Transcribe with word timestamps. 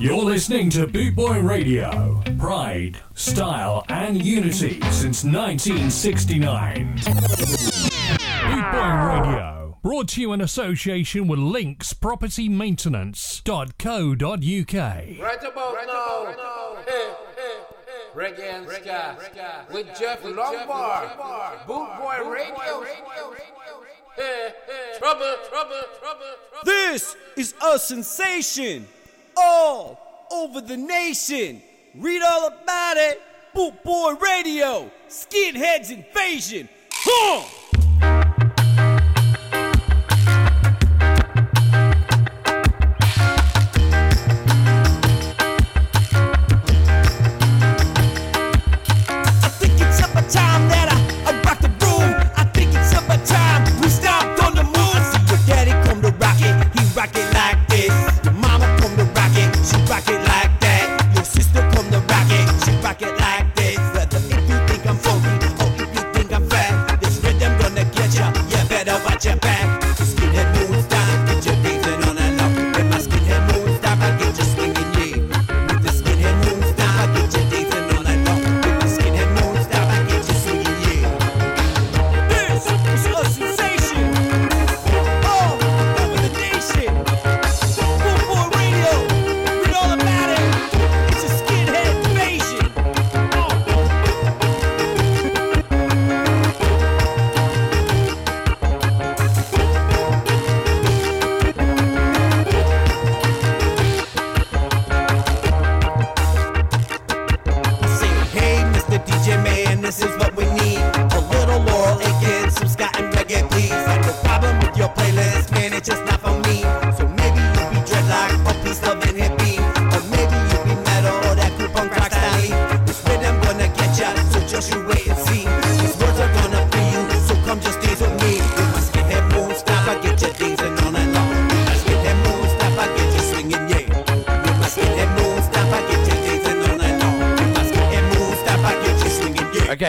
You're 0.00 0.22
listening 0.22 0.70
to 0.70 0.86
Bootboy 0.86 1.42
Radio. 1.42 2.22
Pride, 2.38 2.98
style, 3.14 3.84
and 3.88 4.24
unity 4.24 4.80
since 4.92 5.24
1969. 5.24 6.98
Bootboy 8.46 9.24
Radio. 9.24 9.76
Brought 9.82 10.06
to 10.10 10.20
you 10.20 10.32
in 10.32 10.40
association 10.40 11.26
with 11.26 11.40
Links 11.40 11.92
Property 11.94 12.48
Maintenance.co.uk. 12.48 13.52
Right 14.22 15.42
about 15.42 15.74
right 15.74 15.86
now, 15.88 16.32
now. 16.36 16.76
Hey, 16.86 17.10
hey, 17.34 17.58
hey. 17.86 18.14
Reggae 18.14 18.52
and 18.52 18.68
Ska 18.70 19.66
with 19.72 19.98
Jeff 19.98 20.22
Longbar, 20.22 21.16
Bootboy 21.66 22.30
Radio. 22.30 22.84
Hey, 24.14 24.52
hey. 24.64 24.98
Trouble, 24.98 25.34
trouble, 25.48 25.82
trouble, 25.98 26.20
trouble. 26.50 26.64
This 26.64 27.16
is 27.36 27.54
a 27.60 27.80
sensation 27.80 28.86
all 29.38 29.98
over 30.30 30.60
the 30.60 30.76
nation. 30.76 31.62
Read 31.94 32.22
all 32.22 32.48
about 32.48 32.96
it. 32.96 33.22
Boot 33.54 33.82
Boy 33.82 34.14
Radio, 34.14 34.90
Skinheads 35.08 35.90
Invasion. 35.90 36.68
Huh! 36.92 37.67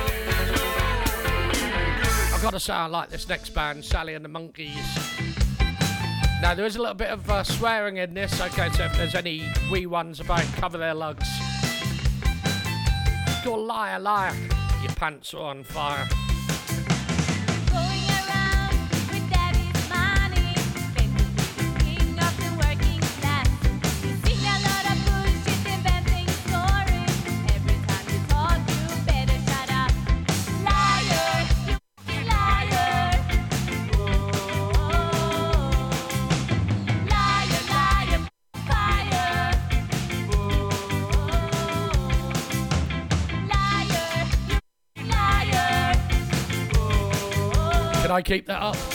I've 2.41 2.45
got 2.45 2.53
to 2.53 2.59
say, 2.59 2.73
I 2.73 2.87
like 2.87 3.09
this 3.09 3.29
next 3.29 3.51
band, 3.51 3.85
Sally 3.85 4.15
and 4.15 4.25
the 4.25 4.29
Monkeys. 4.29 4.75
Now, 6.41 6.55
there 6.55 6.65
is 6.65 6.75
a 6.75 6.79
little 6.79 6.95
bit 6.95 7.09
of 7.09 7.29
uh, 7.29 7.43
swearing 7.43 7.97
in 7.97 8.15
this, 8.15 8.41
okay, 8.41 8.67
so 8.71 8.85
if 8.85 8.97
there's 8.97 9.13
any 9.13 9.47
wee 9.71 9.85
ones 9.85 10.19
about, 10.19 10.41
cover 10.55 10.79
their 10.79 10.95
lugs. 10.95 11.29
Called 13.43 13.67
Liar 13.67 13.99
Liar. 13.99 14.33
Your 14.81 14.91
pants 14.95 15.35
are 15.35 15.43
on 15.43 15.63
fire. 15.63 16.09
Keep 48.31 48.45
that 48.45 48.61
up? 48.61 48.90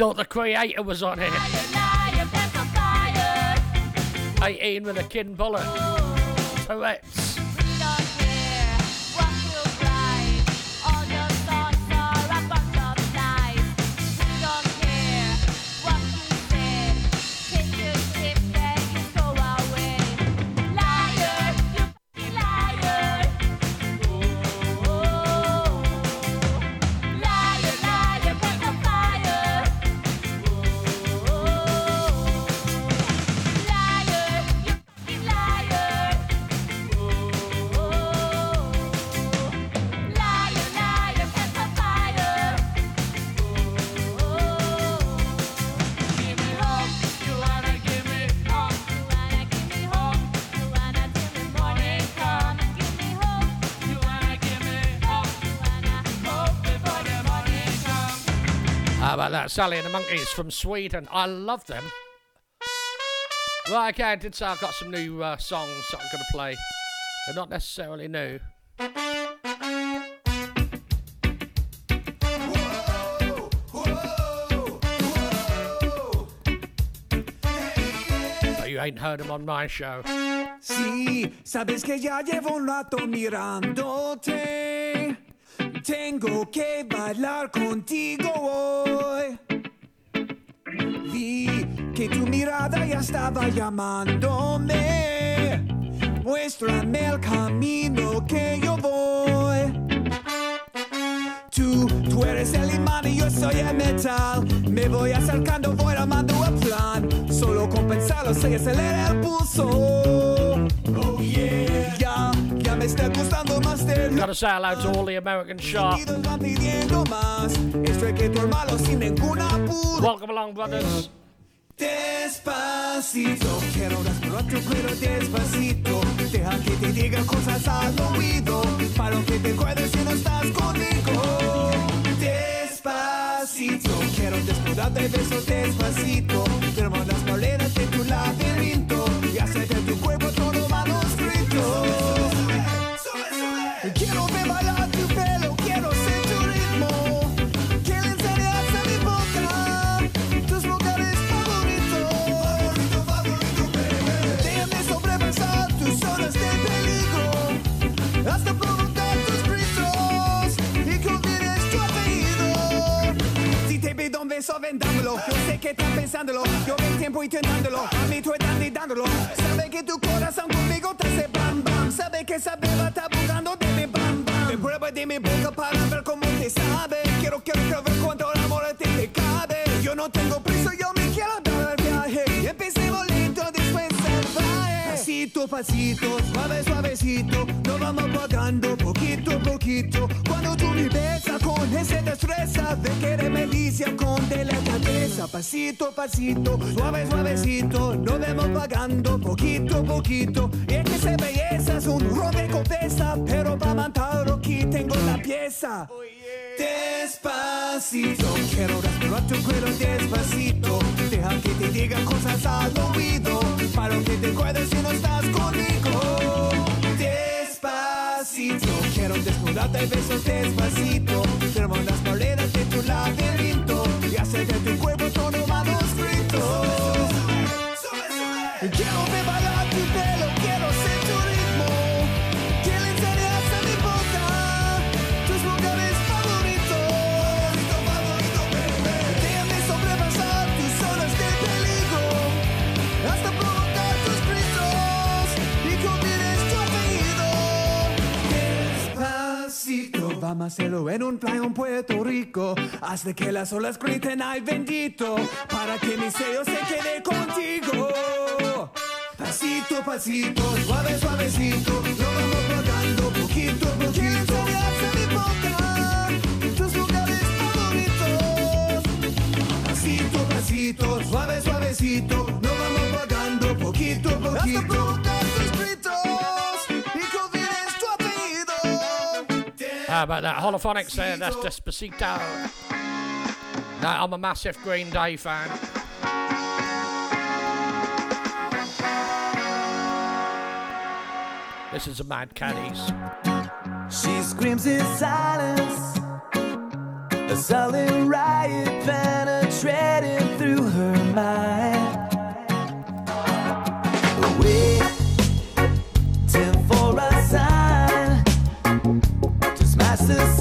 Thought 0.00 0.16
the 0.16 0.24
creator 0.24 0.82
was 0.82 1.02
on 1.02 1.18
here. 1.18 1.28
18 4.42 4.82
with 4.82 4.96
a 4.96 5.02
kin 5.02 5.34
bullet. 5.34 5.60
Tourette's. 6.66 7.09
Sally 59.50 59.78
and 59.78 59.86
the 59.86 59.90
Monkeys 59.90 60.28
from 60.28 60.48
Sweden. 60.48 61.08
I 61.10 61.26
love 61.26 61.66
them. 61.66 61.82
Right, 63.68 63.92
okay, 63.92 64.04
I 64.04 64.14
did 64.14 64.32
say 64.32 64.46
I've 64.46 64.60
got 64.60 64.74
some 64.74 64.92
new 64.92 65.24
uh, 65.24 65.38
songs 65.38 65.88
that 65.90 66.00
I'm 66.00 66.06
going 66.12 66.22
to 66.24 66.32
play. 66.32 66.56
They're 67.26 67.34
not 67.34 67.50
necessarily 67.50 68.06
new. 68.06 68.38
Ain't 78.80 78.98
heard 78.98 79.20
them 79.20 79.30
on 79.30 79.44
my 79.44 79.66
show. 79.66 80.02
Sí, 80.60 81.30
sabes 81.44 81.84
que 81.84 81.98
ya 81.98 82.22
llevo 82.22 82.54
un 82.56 82.66
rato 82.66 82.96
mirándote. 83.06 84.59
Tengo 85.90 86.48
que 86.48 86.86
bailar 86.88 87.50
contigo 87.50 88.30
hoy. 88.32 89.36
Vi 91.12 91.66
que 91.92 92.08
tu 92.08 92.28
mirada 92.28 92.86
ya 92.86 93.00
estaba 93.00 93.48
llamándome. 93.48 94.76
Muéstrame 96.22 97.06
el 97.06 97.18
camino 97.18 98.24
que 98.24 98.60
yo 98.62 98.76
voy. 98.76 99.72
Tú, 101.50 101.88
tú 102.08 102.24
eres 102.24 102.54
el 102.54 102.72
imán 102.72 103.08
y 103.08 103.16
yo 103.16 103.28
soy 103.28 103.56
el 103.56 103.76
metal. 103.76 104.46
Me 104.70 104.88
voy 104.88 105.10
acercando, 105.10 105.72
voy 105.72 105.96
armando 105.96 106.34
el 106.46 106.54
plan. 106.54 107.08
Solo 107.32 107.68
con 107.68 107.88
pensarlo 107.88 108.32
se 108.32 108.54
acelera 108.54 109.08
el 109.08 109.18
pulso. 109.18 109.68
Oh 109.68 111.18
yeah, 111.20 111.96
me 112.80 112.86
está 112.86 113.08
gustando 113.08 113.60
más 113.60 113.86
de 113.86 114.10
lo 114.10 114.16
Gotta 114.16 114.34
say 114.34 114.50
hello 114.50 114.74
to 114.80 114.98
all 114.98 115.04
the 115.04 115.16
American 115.16 115.58
apuro. 119.38 120.00
Welcome 120.00 120.30
along, 120.30 120.54
brothers. 120.54 121.10
Despacito, 121.76 123.60
quiero 123.74 124.02
respirar 124.02 124.44
tu 124.44 124.60
cuero 124.62 124.94
despacito. 124.96 126.00
Deja 126.32 126.58
que 126.60 126.70
te 126.70 126.92
diga 126.92 127.22
cosas 127.26 127.68
al 127.68 127.94
oído. 128.14 128.62
Para 128.96 129.20
que 129.24 129.38
te 129.38 129.52
acuerdes 129.52 129.90
si 129.90 129.98
no 129.98 130.10
estás 130.12 130.46
conmigo. 130.52 131.70
Despacito, 132.18 133.90
quiero 134.16 134.36
desnudar 134.36 134.92
de 134.92 135.08
besos 135.08 135.46
despacito. 135.46 136.44
Firmo 136.74 136.96
las 136.96 137.20
paredes 137.28 137.74
de 137.74 137.86
tu 137.86 138.04
laberinto. 138.04 138.99
Que 165.60 165.70
estás 165.70 165.90
pensándolo. 165.94 166.42
Yo 166.66 166.74
el 166.76 166.98
tiempo 166.98 167.22
intentándolo. 167.22 167.80
A 167.80 168.06
mí 168.08 168.22
tú 168.22 168.32
estás 168.32 168.72
dándolo. 168.72 169.04
Sabe 169.36 169.68
que 169.68 169.82
tu 169.82 170.00
corazón 170.00 170.48
conmigo 170.48 170.94
te 170.94 171.08
hace 171.08 171.28
bam 171.30 171.62
bam. 171.62 171.92
Sabe 171.92 172.24
que 172.24 172.36
esa 172.36 172.56
beba 172.56 172.88
está 172.88 173.06
burlando 173.08 173.54
de 173.56 173.66
mi 173.74 173.86
bam 173.86 174.24
bam. 174.24 174.48
Me 174.48 174.56
prueba 174.56 174.90
de 174.90 175.04
mi 175.04 175.18
boca 175.18 175.50
para 175.50 175.78
ver 175.86 176.02
cómo 176.02 176.26
te 176.38 176.48
sabe. 176.48 177.02
Quiero, 177.20 177.42
quiero, 177.44 177.60
quiero 177.60 177.82
ver 177.82 177.94
cuánto 178.02 178.30
amor 178.44 178.64
a 178.64 178.72
ti 178.72 178.84
te 178.84 179.10
cabe. 179.12 179.56
Yo 179.82 179.94
no 179.94 180.08
tengo 180.08 180.40
prisa, 180.40 180.70
yo 180.78 180.90
me 180.94 181.06
quiero 181.12 181.38
dar 181.42 181.74
el 181.78 181.84
viaje. 181.84 182.29
Pasito, 185.40 185.56
pasito, 185.56 186.18
suave, 186.34 186.62
suavecito. 186.64 187.46
Nos 187.64 187.80
vamos 187.80 188.04
pagando 188.14 188.76
poquito 188.76 189.32
a 189.32 189.38
poquito. 189.38 190.06
Cuando 190.28 190.54
tú 190.54 190.66
me 190.66 190.86
besas 190.86 191.42
con 191.42 191.74
ese 191.74 192.02
destreza 192.02 192.76
de 192.76 192.90
que 193.00 193.06
eres 193.12 193.30
melicia 193.30 193.96
con 193.96 194.28
delicadeza. 194.28 195.26
Pasito, 195.28 195.92
pasito, 195.92 196.58
suave, 196.74 197.06
suavecito. 197.08 197.94
Nos 197.96 198.20
vamos 198.20 198.48
pagando 198.48 199.18
poquito 199.18 199.78
a 199.78 199.82
poquito. 199.82 200.50
Y 200.68 200.74
es 200.74 200.84
que 200.84 200.94
esa 200.96 201.16
belleza 201.16 201.78
es 201.78 201.86
un 201.86 202.04
cabeza. 202.48 203.16
Pero 203.24 203.58
para 203.58 203.74
matarlo 203.74 204.34
aquí 204.34 204.66
tengo 204.66 204.94
la 205.06 205.16
pieza. 205.22 205.88
Despacito, 206.60 208.26
quiero 208.54 208.82
respirar 208.82 209.26
tu 209.26 209.42
cuero 209.44 209.66
despacito. 209.78 210.78
Deja 211.10 211.30
que 211.40 211.48
te 211.48 211.68
digan 211.70 212.04
cosas 212.04 212.44
al 212.44 212.72
oído. 212.94 213.40
Para 213.74 213.98
que 214.00 214.16
te 214.18 214.26
acuerdes 214.26 214.68
si 214.68 214.76
no 214.76 214.90
estás 214.90 215.24
conmigo. 215.28 216.50
Despacito, 216.98 218.68
quiero 218.94 219.14
desnudarte 219.14 219.86
besos 219.86 220.22
despacito. 220.22 221.22
Las 221.86 222.00
paredes 222.00 222.52
de 222.52 222.64
tu 222.66 222.82
laberinto 222.82 223.82
y 224.12 224.16
hacer 224.16 224.46
de 224.46 224.70
tu 224.70 224.78
cuerpo 224.78 225.04
todo 225.14 225.49
Despacito, 250.30 250.36
vamos 250.36 250.44
a 250.44 250.46
hacerlo 250.46 250.90
en 250.90 251.02
un 251.02 251.18
playa 251.18 251.44
en 251.44 251.54
Puerto 251.54 252.04
Rico, 252.04 252.54
hasta 252.80 253.14
que 253.14 253.32
las 253.32 253.52
olas 253.52 253.78
griten 253.78 254.22
ay 254.22 254.40
bendito, 254.40 255.16
para 255.48 255.76
que 255.78 255.96
mi 255.96 256.10
sello 256.10 256.44
se 256.44 256.58
quede 256.68 257.02
contigo. 257.02 257.88
Pasito, 259.18 259.82
pasito, 259.84 260.42
suave, 260.64 260.98
suavecito, 260.98 261.72
lo 261.72 262.06
vamos 262.14 262.44
pagando 262.48 263.10
poquito 263.20 263.68
a 263.68 263.72
poquito. 263.72 264.34
mi 264.94 265.06
boca, 265.14 266.08
tus 266.56 266.74
lugares 266.76 267.20
favoritos. 267.52 268.82
Pasito, 269.64 270.18
pasito, 270.28 271.02
suave, 271.08 271.42
suavecito, 271.42 272.16
lo 272.16 272.50
vamos 272.60 272.98
pagando 273.00 273.58
poquito 273.58 274.08
a 274.10 274.18
poquito. 274.18 275.09
How 280.00 280.04
about 280.04 280.22
that? 280.22 280.36
Holophonics 280.38 280.92
there, 280.92 281.18
that's 281.18 281.36
Despacito. 281.36 282.16
Now, 283.82 284.02
I'm 284.02 284.10
a 284.14 284.16
massive 284.16 284.56
Green 284.62 284.88
Day 284.88 285.18
fan. 285.18 285.46
This 291.70 291.86
is 291.86 292.00
a 292.00 292.04
Mad 292.04 292.34
Caddies. 292.34 292.80
She 293.94 294.22
screams 294.22 294.64
in 294.64 294.80
silence. 294.96 295.98
A 297.12 297.36
silent 297.36 298.08
riot 298.08 298.82
penetrating 298.86 300.38
through 300.38 300.62
her 300.62 301.04
mind. 301.12 301.99
Smash 310.10 310.39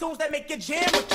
Tunes 0.09 0.17
that 0.17 0.31
make 0.31 0.49
you 0.49 0.57
jam 0.57 0.89
with 0.93 1.08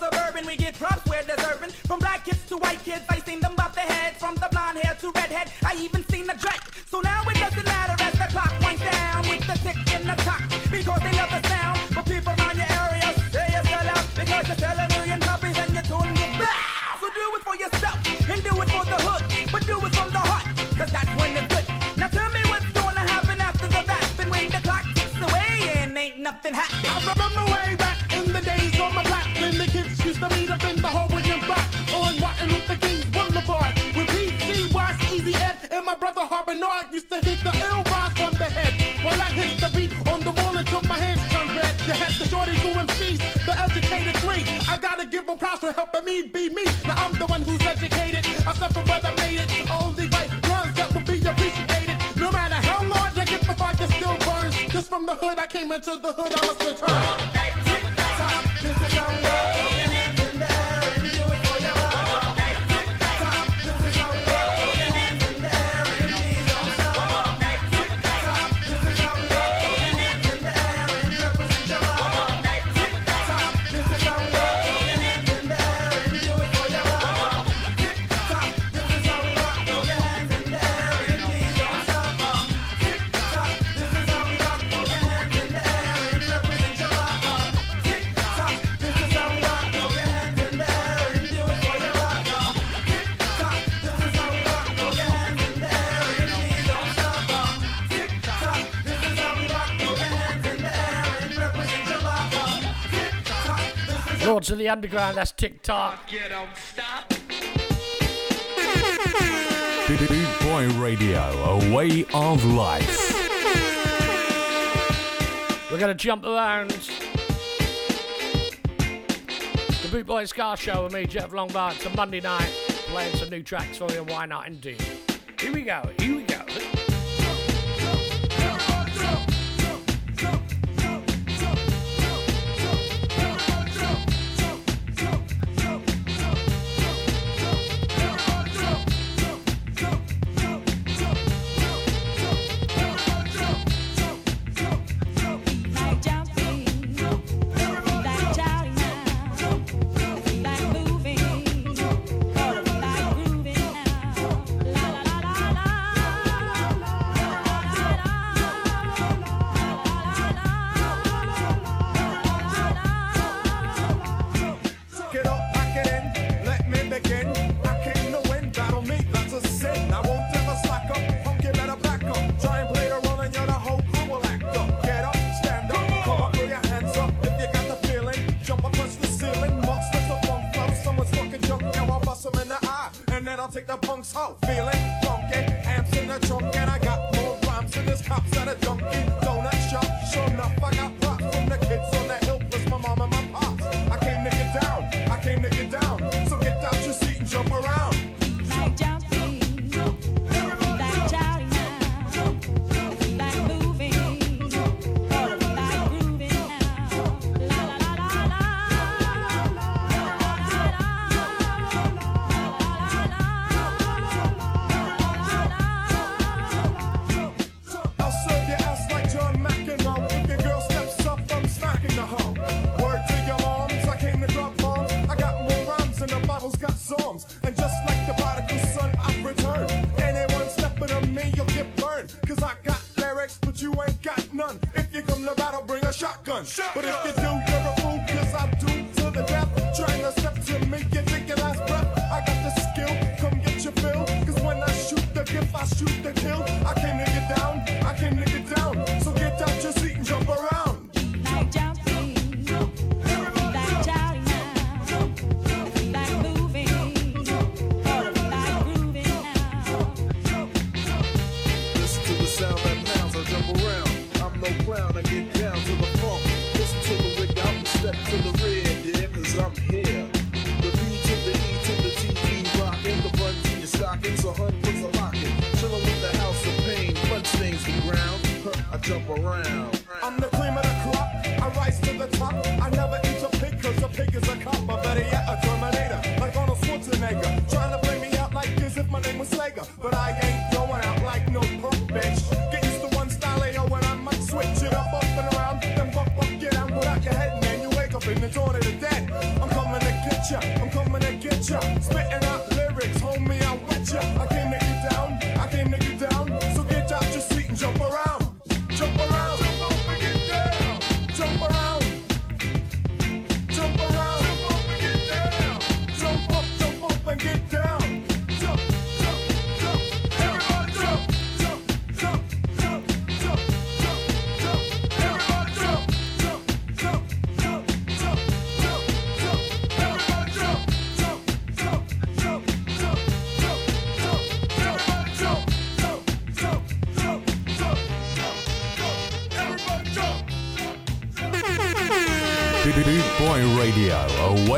suburban. 0.00 0.46
We 0.46 0.56
get 0.56 0.74
props 0.74 1.04
where 1.08 1.22
deserving. 1.22 1.70
From 1.88 1.98
black 2.00 2.24
kids 2.24 2.42
to 2.48 2.56
white 2.56 2.82
kids, 2.82 3.04
I 3.08 3.20
seen 3.20 3.40
them 3.40 3.54
bop 3.54 3.74
their 3.74 3.84
head. 3.84 4.16
From 4.16 4.34
the 4.36 4.48
blonde 4.50 4.78
hair 4.78 4.96
to 5.02 5.08
redhead, 5.12 5.52
I 5.62 5.76
even 5.76 6.02
seen 6.08 6.26
the 6.26 6.36
dread. 6.42 6.60
So 6.86 7.00
now 7.00 7.22
it 7.28 7.36
doesn't 7.36 7.66
matter 7.66 7.96
as 8.02 8.14
the 8.22 8.28
clock 8.34 8.52
winds 8.64 8.82
down 8.82 9.22
with 9.28 9.44
the 9.46 9.56
tick 9.64 9.78
and 9.94 10.04
the 10.08 10.16
clock. 10.24 10.42
Because 10.72 11.00
they 11.04 11.14
love 11.20 11.32
the 11.36 11.42
sound. 11.48 11.78
But 11.94 12.04
people 12.08 12.32
around 12.32 12.56
your 12.56 12.72
area 12.80 13.08
say 13.34 13.46
you 13.54 13.62
sell 13.68 13.88
out 13.94 14.06
because 14.16 14.44
you 14.48 14.56
sell 14.64 14.78
a 14.80 14.86
million 14.96 15.20
copies 15.20 15.56
and 15.62 15.70
you're 15.76 15.88
doing 15.92 16.16
it 16.16 16.32
back. 16.40 16.56
So 17.00 17.06
do 17.20 17.24
it 17.36 17.42
for 17.44 17.56
yourself 17.62 17.98
and 18.32 18.40
do 18.42 18.52
it 18.62 18.70
for 18.74 18.84
the 18.88 18.98
hood. 19.06 19.24
But 19.52 19.62
do 19.68 19.76
it 19.86 19.92
from 19.94 20.10
the 20.16 20.22
heart, 20.30 20.46
cause 20.78 20.90
that's 20.96 21.12
when 21.20 21.36
it's 21.36 21.48
good. 21.52 21.66
Now 22.00 22.08
tell 22.08 22.30
me 22.32 22.42
what's 22.48 22.70
gonna 22.72 23.04
happen 23.12 23.38
after 23.40 23.68
the 23.68 23.82
rapping 23.84 24.30
when 24.32 24.48
the 24.48 24.60
clock 24.64 24.84
ticks 24.96 25.18
away 25.20 25.52
and 25.76 25.96
ain't 25.98 26.18
nothing 26.18 26.54
happening. 26.54 27.49
Hit 39.40 39.60
the 39.60 39.70
beat 39.76 39.92
on 40.12 40.20
the 40.20 40.30
wall 40.30 40.56
until 40.56 40.82
my 40.82 40.98
hands 40.98 41.22
turn 41.32 41.48
red. 41.56 41.74
You 41.86 41.94
had 41.94 42.12
the 42.20 42.26
shorties 42.32 42.60
who 42.64 42.70
MCs, 42.86 43.18
the 43.46 43.54
educated 43.58 44.16
three. 44.22 44.44
I 44.68 44.76
gotta 44.78 45.06
give 45.06 45.26
them 45.26 45.38
props 45.38 45.60
for 45.60 45.72
helping 45.72 46.04
me 46.04 46.22
be 46.22 46.50
me. 46.50 46.64
Now 46.86 46.96
I'm 47.04 47.12
the 47.18 47.26
one 47.26 47.42
who's 47.42 47.64
educated. 47.66 48.24
I 48.46 48.52
suffer 48.54 48.82
but 48.86 49.04
I 49.04 49.14
made 49.16 49.40
it. 49.40 49.50
Only 49.70 50.06
right 50.08 50.30
runs 50.48 50.74
that 50.76 50.92
will 50.92 51.06
be 51.12 51.18
appreciated. 51.24 51.96
No 52.16 52.30
matter 52.30 52.60
how 52.68 52.80
large 52.86 53.16
I 53.18 53.24
get, 53.24 53.40
the 53.40 53.54
fire 53.54 53.74
still 53.74 54.16
burns. 54.26 54.56
Just 54.72 54.88
from 54.88 55.06
the 55.06 55.14
hood, 55.14 55.38
I 55.38 55.46
came 55.46 55.72
into 55.72 55.96
the 55.96 56.12
hood, 56.12 56.32
I 56.36 56.46
must 56.46 56.60
return. 56.64 57.29
Lords 104.40 104.50
of 104.52 104.56
the 104.56 104.70
Underground, 104.70 105.18
that's 105.18 105.32
Tic 105.32 105.62
Toc. 105.62 106.08
Get 106.08 106.32
on, 106.32 106.48
stop. 106.54 107.10
Boot 109.86 110.40
Boy 110.40 110.66
Radio, 110.80 111.20
a 111.20 111.76
way 111.76 112.06
of 112.14 112.42
life. 112.46 113.12
We're 115.70 115.76
going 115.76 115.94
to 115.94 115.94
jump 115.94 116.24
around. 116.24 116.70
The 119.82 119.88
Boot 119.90 120.06
Boy 120.06 120.24
Ska 120.24 120.56
Show 120.56 120.84
with 120.84 120.94
me, 120.94 121.04
Jeff 121.04 121.32
Longbart. 121.32 121.74
It's 121.74 121.84
a 121.84 121.90
Monday 121.90 122.22
night. 122.22 122.48
Playing 122.86 123.14
some 123.16 123.28
new 123.28 123.42
tracks 123.42 123.76
for 123.76 123.92
you, 123.92 124.04
why 124.04 124.24
not 124.24 124.46
indeed? 124.46 124.82
Here 125.38 125.52
we 125.52 125.64
go, 125.64 125.82
here 125.98 126.16
we 126.16 126.22
go. 126.22 126.39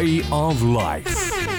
way 0.03 0.21
of 0.33 0.63
life. 0.63 1.52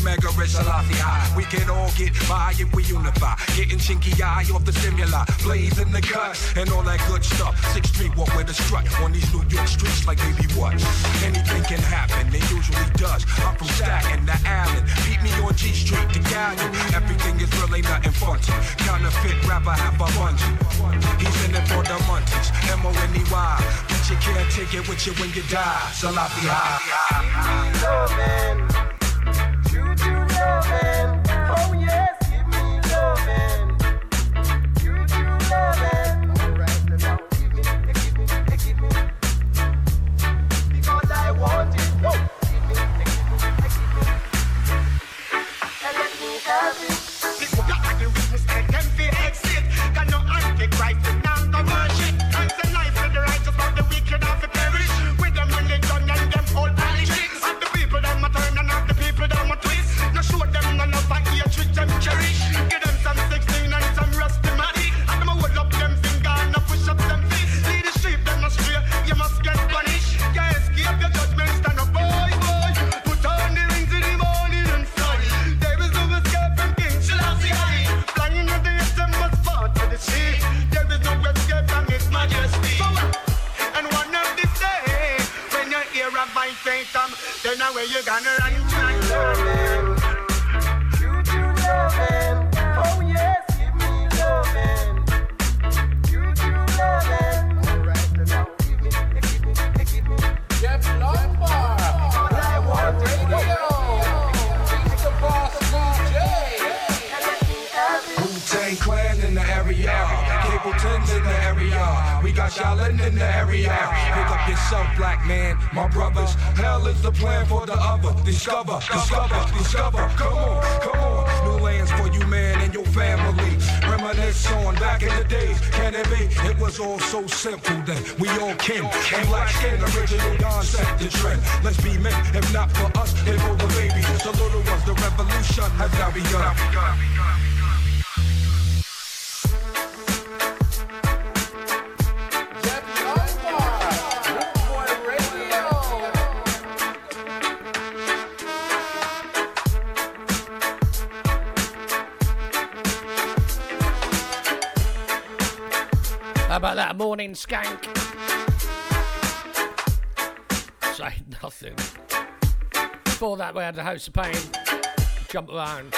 mega 0.00 0.28
rich, 0.38 0.54
high. 0.54 1.36
We 1.36 1.44
can 1.44 1.68
all 1.70 1.90
get 1.96 2.12
by 2.28 2.54
if 2.58 2.72
we 2.74 2.84
unify. 2.84 3.36
Getting 3.56 3.78
chinky 3.78 4.20
eye 4.20 4.46
off 4.54 4.64
the 4.64 4.72
stimuli, 4.72 5.24
blazing 5.42 5.92
the 5.92 6.00
guts, 6.00 6.56
and 6.56 6.70
all 6.70 6.82
that 6.82 7.00
good 7.08 7.24
stuff. 7.24 7.54
Six 7.72 7.88
Street 7.90 8.16
walk 8.16 8.34
with 8.34 8.48
a 8.50 8.54
strut 8.54 8.86
on 9.00 9.12
these 9.12 9.28
New 9.32 9.44
York 9.48 9.68
streets 9.68 10.06
like 10.06 10.18
baby 10.18 10.46
what? 10.54 10.74
Anything 11.22 11.62
can 11.64 11.82
happen, 11.84 12.34
it 12.34 12.50
usually 12.50 12.90
does. 12.96 13.24
I'm 13.44 13.54
from 13.56 13.68
Staten 13.68 14.26
to 14.26 14.36
Allen, 14.46 14.84
beat 15.04 15.22
me 15.22 15.30
on 15.44 15.54
G 15.54 15.72
Street 15.72 16.08
to 16.14 16.20
Gallion. 16.30 16.70
Everything 16.94 17.40
is 17.40 17.50
real, 17.58 17.74
ain't 17.74 17.84
nothing 17.84 18.12
funky. 18.12 18.52
Counterfeit 18.82 19.38
rapper, 19.46 19.72
half 19.72 20.00
a 20.00 20.06
bungee. 20.16 20.54
He's 21.20 21.44
in 21.44 21.54
it 21.54 21.66
for 21.68 21.82
the 21.82 21.96
munchies, 22.08 22.48
M-O-N-E-Y. 22.72 23.56
Bitch, 23.88 24.10
you 24.10 24.16
can't 24.16 24.50
take 24.50 24.74
it 24.74 24.88
with 24.88 25.06
you 25.06 25.12
when 25.14 25.30
you 25.32 25.42
die. 25.50 25.90
Salafi 25.92 26.46
high. 26.48 27.24
sense 164.04 164.08
of 164.08 164.14
pain, 164.14 164.34
jump 165.28 165.50
around. 165.50 165.94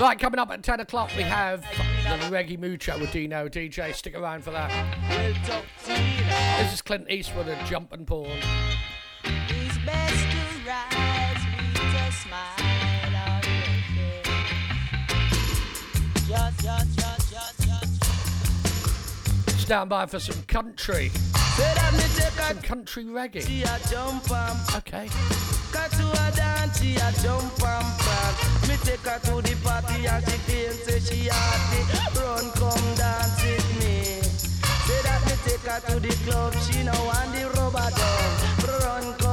Right, 0.00 0.18
coming 0.18 0.38
up 0.38 0.50
at 0.50 0.62
10 0.62 0.80
o'clock, 0.80 1.10
we 1.16 1.22
have 1.22 1.62
the 2.22 2.30
Reggie 2.30 2.56
Mucho 2.56 2.98
with 2.98 3.12
Dino 3.12 3.48
DJ. 3.48 3.94
Stick 3.94 4.16
around 4.16 4.42
for 4.42 4.50
that. 4.50 4.70
This 6.58 6.72
is 6.72 6.82
Clint 6.82 7.10
Eastwood 7.10 7.48
and 7.48 7.66
Jumping 7.66 7.99
down 19.70 19.88
by 19.88 20.04
for 20.04 20.18
some 20.18 20.42
country. 20.48 21.12
Some 21.14 22.58
country 22.60 23.04
reggae. 23.04 23.44
Okay. 24.76 25.04
Me 28.66 28.76
take 28.82 29.06
her 29.06 29.18
to 29.20 29.42
the 29.42 29.56
party 29.62 30.08
and 30.08 30.24
she 30.28 30.66
say 30.74 30.98
she 30.98 31.30
Run 32.18 32.50
come 32.58 32.94
dance 32.96 33.42
with 33.44 33.70
me 33.78 33.94
Say 34.86 35.00
that 35.06 35.20
me 35.26 35.34
take 35.46 35.60
her 35.60 35.80
to 35.86 36.00
the 36.00 36.14
club 36.24 36.52
She 36.64 36.82
know 36.82 37.12
the 37.32 37.42
rubber 37.54 37.90
Run 38.84 39.14
come 39.18 39.29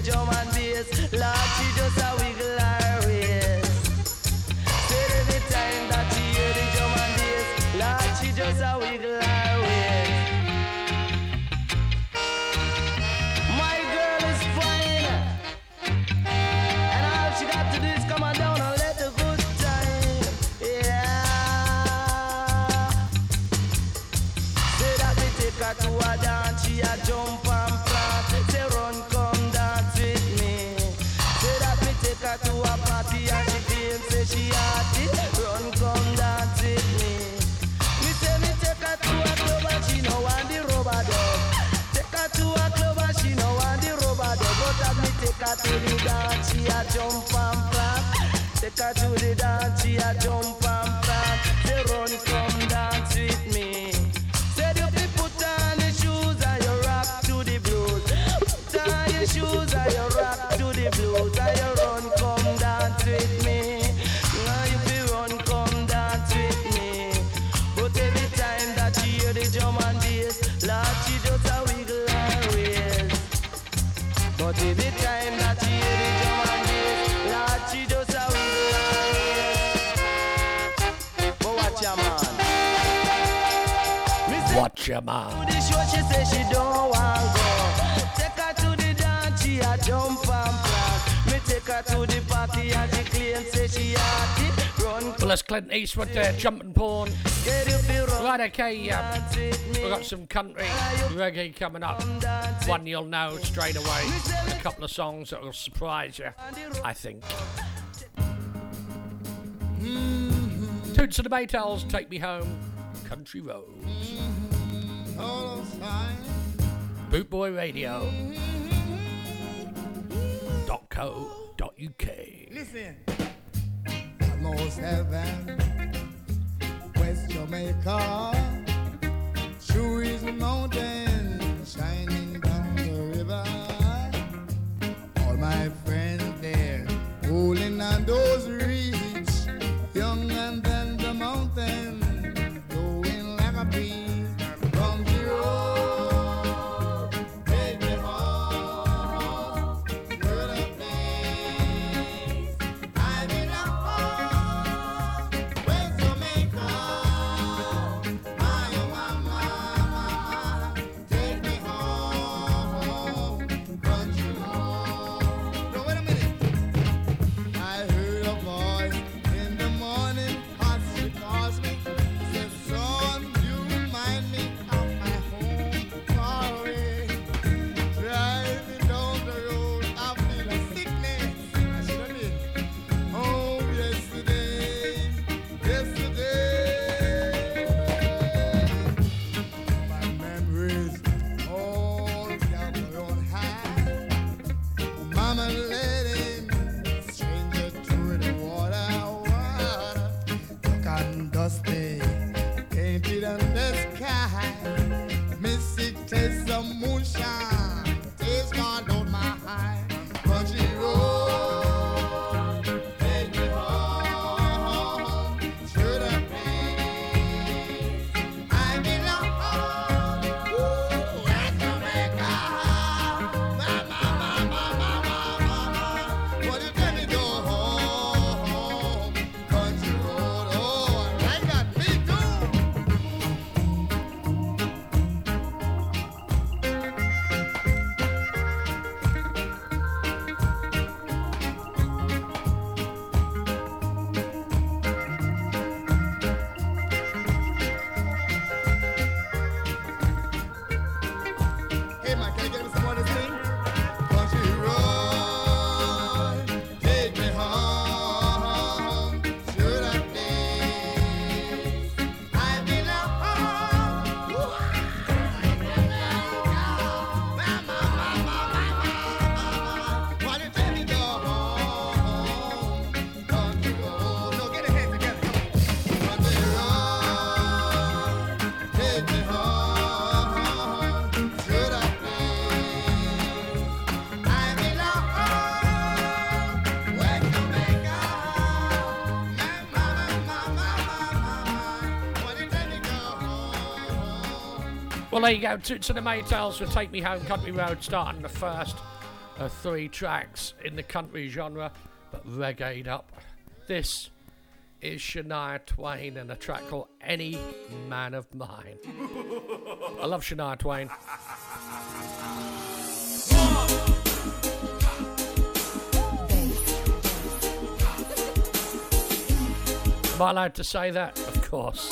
with 0.00 0.14
your 0.14 0.26
man 0.26 0.59
jump 47.00 47.34
and 47.34 47.72
plant. 47.72 48.04
Take 48.56 48.78
her 48.78 48.92
to 48.92 49.08
the 49.24 49.34
dance, 49.34 49.82
she 49.82 49.96
a 49.96 50.14
jump 50.20 50.44
and 50.44 51.02
plant. 51.04 51.40
Say 51.64 51.82
run, 51.88 52.12
come 52.26 52.49
Go. 85.00 85.30
Take 88.16 88.38
a 88.38 89.78
jump 89.84 90.20
Well, 95.18 95.28
that's 95.28 95.42
Clint 95.42 95.72
Eastwood 95.72 96.08
there, 96.08 96.32
jumping 96.32 96.72
porn. 96.72 97.10
Right, 98.22 98.40
okay, 98.48 98.78
we've 99.72 99.88
got 99.88 100.04
some 100.04 100.26
country 100.26 100.64
reggae 101.10 101.54
coming 101.54 101.82
up. 101.82 102.02
One 102.66 102.86
you'll 102.86 103.04
know 103.04 103.36
straight 103.38 103.76
away. 103.76 104.02
A 104.48 104.60
couple 104.62 104.84
of 104.84 104.90
songs 104.90 105.30
that 105.30 105.42
will 105.42 105.52
surprise 105.52 106.18
you, 106.18 106.30
I 106.84 106.92
think. 106.92 107.22
Toots 110.94 111.18
and 111.18 111.26
the 111.26 111.30
Maytals, 111.30 111.88
Take 111.88 112.10
Me 112.10 112.18
Home, 112.18 112.58
Country 113.08 113.40
Roads. 113.40 114.49
Bootboy 117.10 117.56
Radio. 117.56 118.10
Dot 120.66 120.88
co. 120.90 121.26
Dot 121.56 121.74
uk. 121.84 122.06
Listen. 122.50 122.96
Heaven, 124.78 125.58
West 126.96 127.28
Jamaica, 127.30 128.32
Chewy's 129.60 130.22
mountain 130.22 131.40
shining 131.66 132.40
down 132.40 132.76
the 132.76 133.18
river. 133.18 133.44
All 135.26 135.36
my 135.36 135.68
friends 135.84 136.40
there, 136.40 136.86
on 137.80 138.04
those 138.06 138.48
reeds, 138.48 138.99
there 295.22 295.32
you 295.32 295.40
go. 295.42 295.50
And 295.50 295.62
the 295.62 296.00
Maytals 296.00 296.60
will 296.60 296.68
Take 296.68 296.90
Me 296.90 297.00
Home 297.00 297.24
Country 297.26 297.52
Road, 297.52 297.82
starting 297.82 298.22
the 298.22 298.28
first 298.28 298.76
of 299.38 299.52
three 299.52 299.88
tracks 299.88 300.54
in 300.64 300.76
the 300.76 300.82
country 300.82 301.28
genre, 301.28 301.72
but 302.10 302.26
reggae'd 302.26 302.88
up. 302.88 303.12
This 303.66 304.10
is 304.80 305.00
Shania 305.00 305.64
Twain 305.66 306.16
and 306.16 306.30
a 306.30 306.36
track 306.36 306.66
called 306.68 306.88
Any 307.00 307.38
Man 307.88 308.14
of 308.14 308.32
Mine. 308.34 308.78
I 310.00 310.06
love 310.06 310.22
Shania 310.22 310.56
Twain. 310.58 310.88
Am 320.14 320.22
I 320.22 320.30
allowed 320.30 320.54
to 320.54 320.64
say 320.64 320.90
that? 320.90 321.18
Of 321.18 321.50
course. 321.50 321.88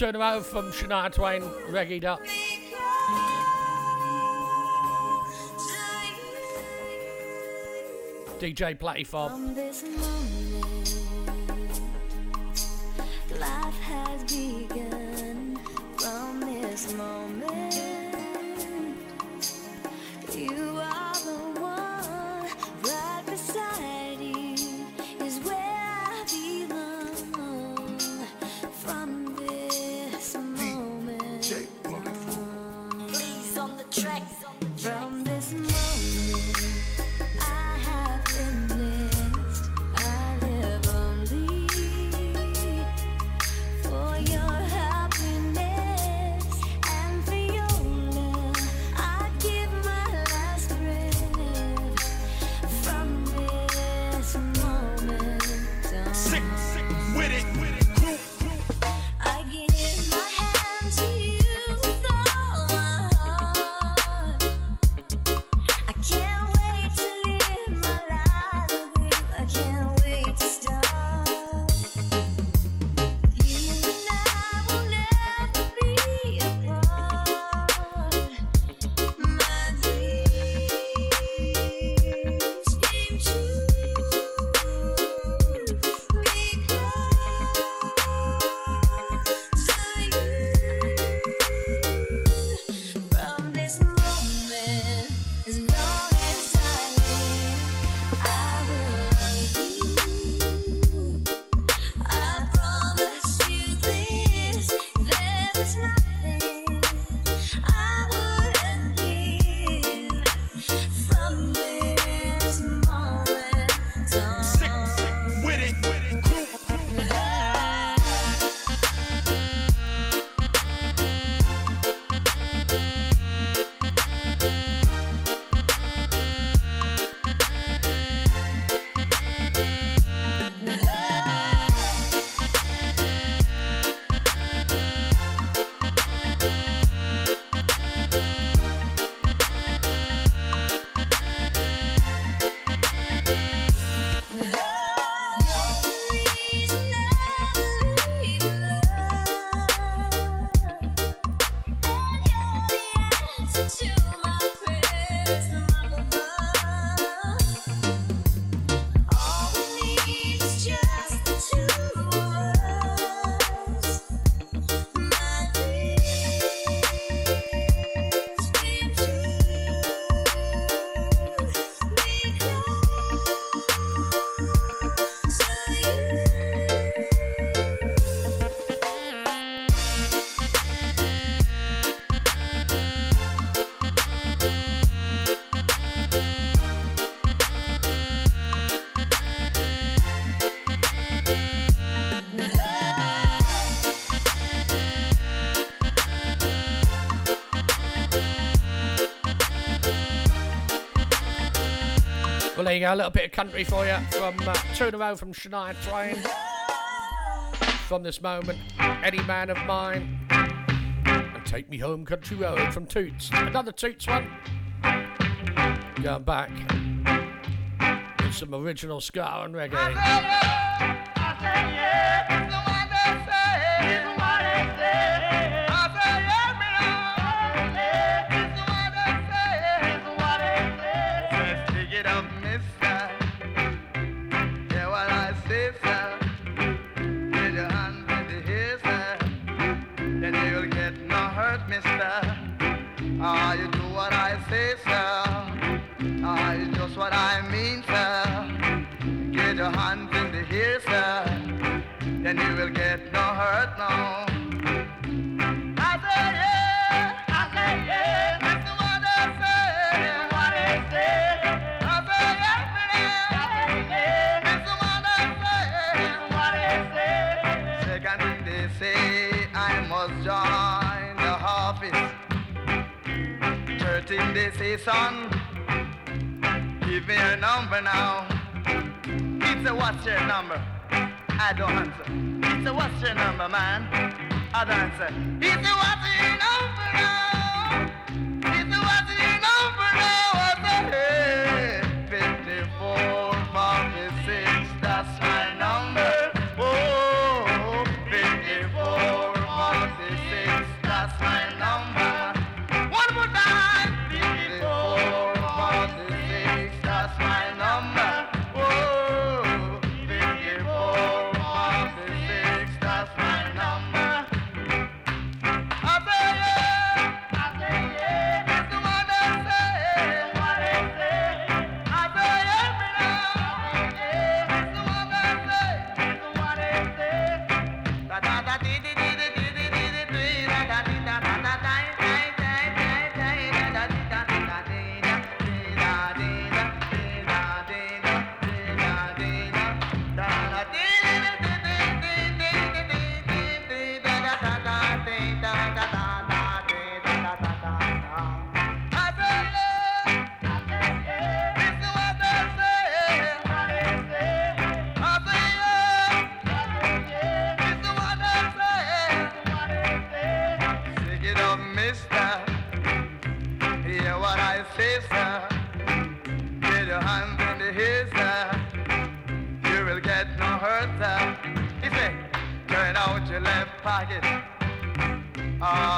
turnaround 0.00 0.42
from 0.42 0.72
Shania 0.72 1.12
Twain, 1.12 1.44
Reggie 1.68 2.00
Duck. 2.00 2.24
DJ 8.38 8.78
Platey 8.78 9.06
Fob. 9.06 9.30
you 202.80 202.86
go. 202.86 202.94
A 202.94 202.96
little 202.96 203.10
bit 203.10 203.26
of 203.26 203.32
country 203.32 203.64
for 203.64 203.84
you 203.84 203.96
from 204.10 204.38
uh, 204.40 204.54
Turn 204.74 204.94
Around 204.94 205.16
from 205.16 205.32
Shania 205.32 205.74
Twain. 205.86 206.16
From 207.86 208.02
this 208.02 208.22
moment, 208.22 208.58
Any 208.78 209.20
Man 209.22 209.50
of 209.50 209.58
Mine. 209.66 210.18
And 210.30 211.44
Take 211.44 211.68
Me 211.68 211.78
Home 211.78 212.04
Country 212.04 212.36
Road 212.36 212.72
from 212.72 212.86
Toots. 212.86 213.30
Another 213.32 213.72
Toots 213.72 214.06
one. 214.06 214.30
Going 216.02 216.22
back. 216.22 216.50
With 218.22 218.34
some 218.34 218.54
original 218.54 219.00
ska 219.00 219.42
and 219.44 219.54
reggae. 219.54 220.69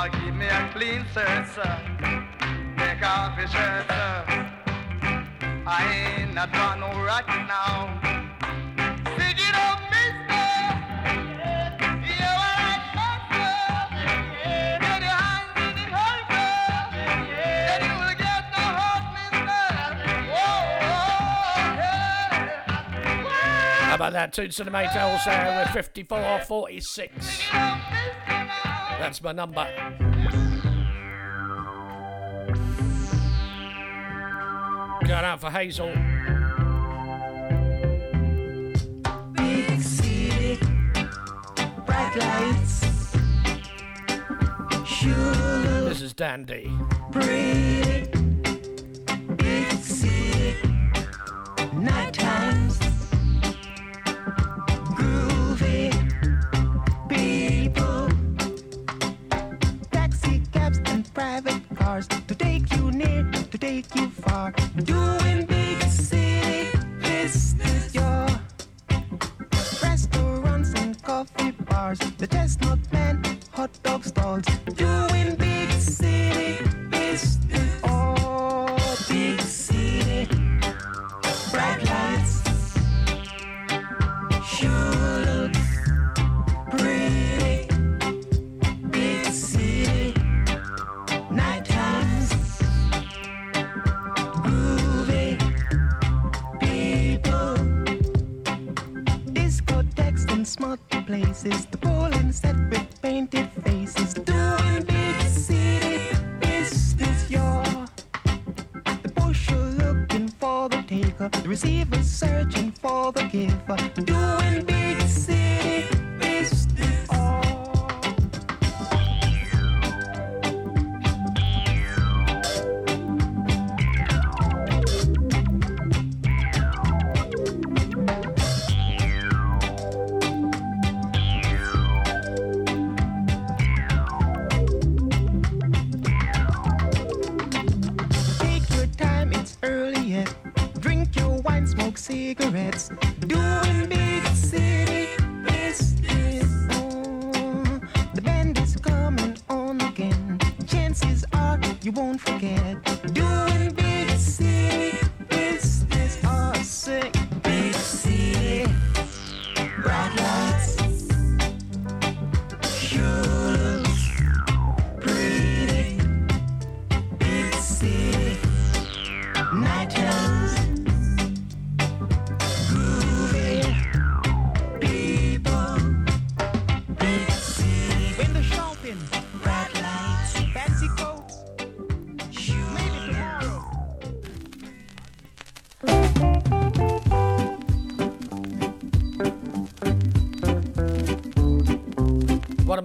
Oh, 0.04 0.08
give 0.08 0.34
me 0.34 0.46
a 0.46 0.68
clean 0.72 1.04
shirt, 1.14 1.46
sir. 1.54 1.78
Take 2.76 3.06
off 3.06 3.38
your 3.38 3.46
shirt, 3.46 3.86
sir. 3.86 4.24
I 5.64 6.16
ain't 6.18 6.34
not 6.34 6.52
got 6.52 6.80
no 6.80 6.88
rocket 7.04 7.46
now. 7.46 8.00
Sing 9.16 9.38
it 9.38 9.54
up, 9.54 9.78
mister. 9.94 10.50
You 12.02 12.18
are 12.18 12.54
right, 12.58 12.82
master. 12.98 13.54
Get 14.82 15.00
your 15.06 15.18
hands 15.22 15.54
in 15.62 15.70
the 15.78 15.86
you 17.86 17.94
will 18.02 18.18
get 18.18 18.42
no 18.50 18.64
hurt, 18.80 19.06
mister. 19.14 19.62
Whoa, 20.34 20.66
yeah. 21.78 23.86
How 23.86 23.94
about 23.94 24.12
that? 24.14 24.32
Toots 24.32 24.58
and 24.58 24.66
the 24.66 24.72
with 25.60 25.70
5446. 25.72 27.52
That's 29.02 29.20
my 29.20 29.32
number. 29.32 29.66
Going 35.00 35.24
out 35.24 35.40
for 35.40 35.50
Hazel. 35.50 35.92
Big 39.32 39.80
city, 39.82 40.56
bright 41.84 42.16
lights, 42.16 43.16
sure 44.86 45.88
This 45.88 46.00
is 46.00 46.14
Dandy. 46.14 46.70
pretty. 47.10 48.21
Take 63.82 64.00
you 64.00 64.08
far. 64.08 64.52
Doing 64.84 65.46
big 65.46 65.82
city 65.82 66.78
business, 67.00 67.94
your 67.94 68.26
restaurants 69.82 70.72
and 70.74 71.02
coffee 71.02 71.50
bars, 71.52 71.98
the 72.18 72.26
chestnut 72.26 72.78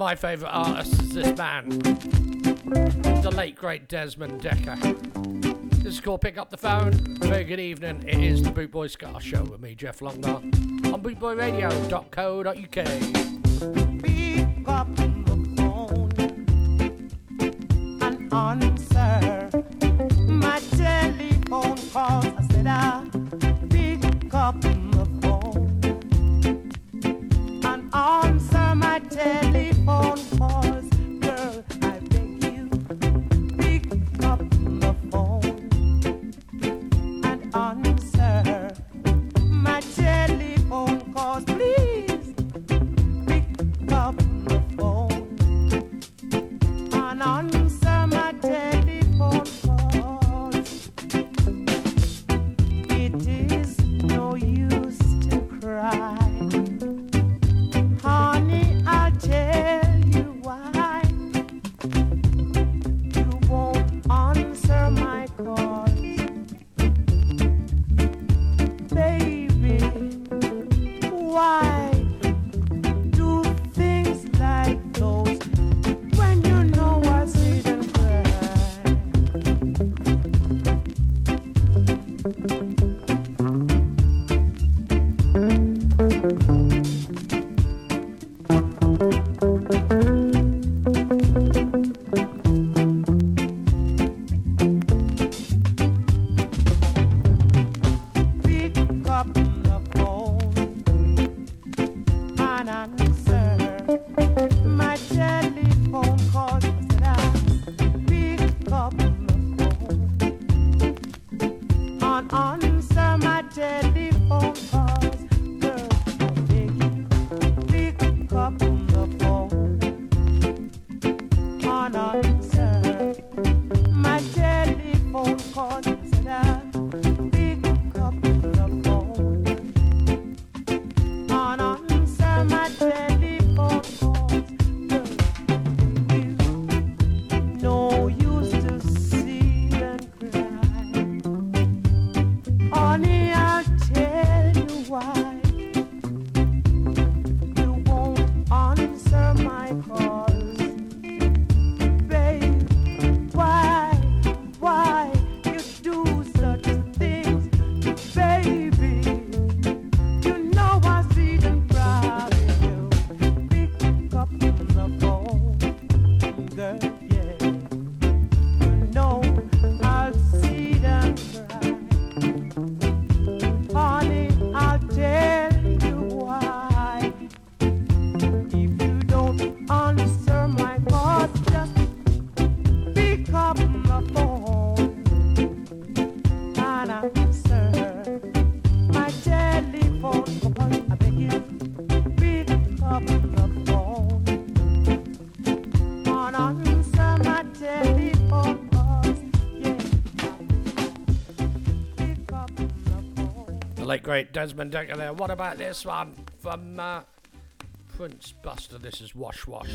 my 0.08 0.16
favourite 0.16 0.54
artists 0.54 0.98
is 1.02 1.14
this 1.16 1.38
man, 1.38 1.68
the 1.68 3.34
late 3.36 3.58
great 3.58 3.90
Desmond 3.90 4.42
Dekker. 4.42 4.80
This 5.84 5.96
is 5.96 6.00
called 6.00 6.22
Pick 6.22 6.38
Up 6.38 6.50
the 6.50 6.56
Phone. 6.56 6.94
Very 7.20 7.44
good 7.44 7.60
evening. 7.60 8.06
It 8.08 8.24
is 8.24 8.42
the 8.42 8.52
Boot 8.52 8.72
Boy 8.72 8.88
Ska 8.88 9.20
Show 9.20 9.44
with 9.44 9.60
me, 9.60 9.76
Jeff 9.76 10.00
Longbar, 10.00 10.38
on 10.94 11.04
bootboyradio.co.uk. 11.04 14.02
Pick 14.02 14.70
up 14.70 14.96
the 14.96 15.10
phone 15.58 16.10
and 18.02 18.34
answer 18.34 19.50
my 20.26 20.62
telephone 20.78 21.78
calls. 21.92 22.26
I 22.26 22.48
said 22.50 22.68
I 22.68 23.04
pick 23.70 24.34
up 24.34 24.62
the 24.62 25.06
phone 25.22 25.82
and 27.66 27.94
answer 27.94 28.76
my 28.76 29.00
telephone 29.00 29.97
Great, 204.08 204.32
Desmond 204.32 204.72
Dekker 204.72 204.96
there. 204.96 205.12
What 205.12 205.32
about 205.32 205.58
this 205.58 205.86
one 205.86 206.14
from 206.40 206.80
uh, 206.80 207.02
Prince 207.98 208.32
Buster? 208.42 208.78
This 208.78 209.02
is 209.02 209.14
Wash 209.14 209.46
Wash. 209.46 209.68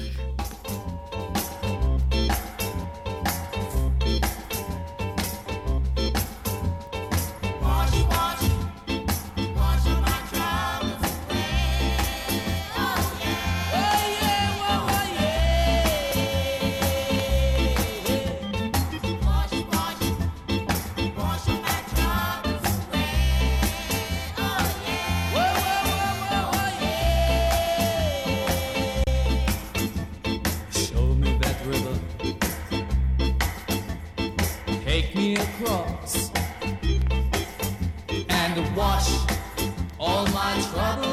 trouble. 40.61 41.12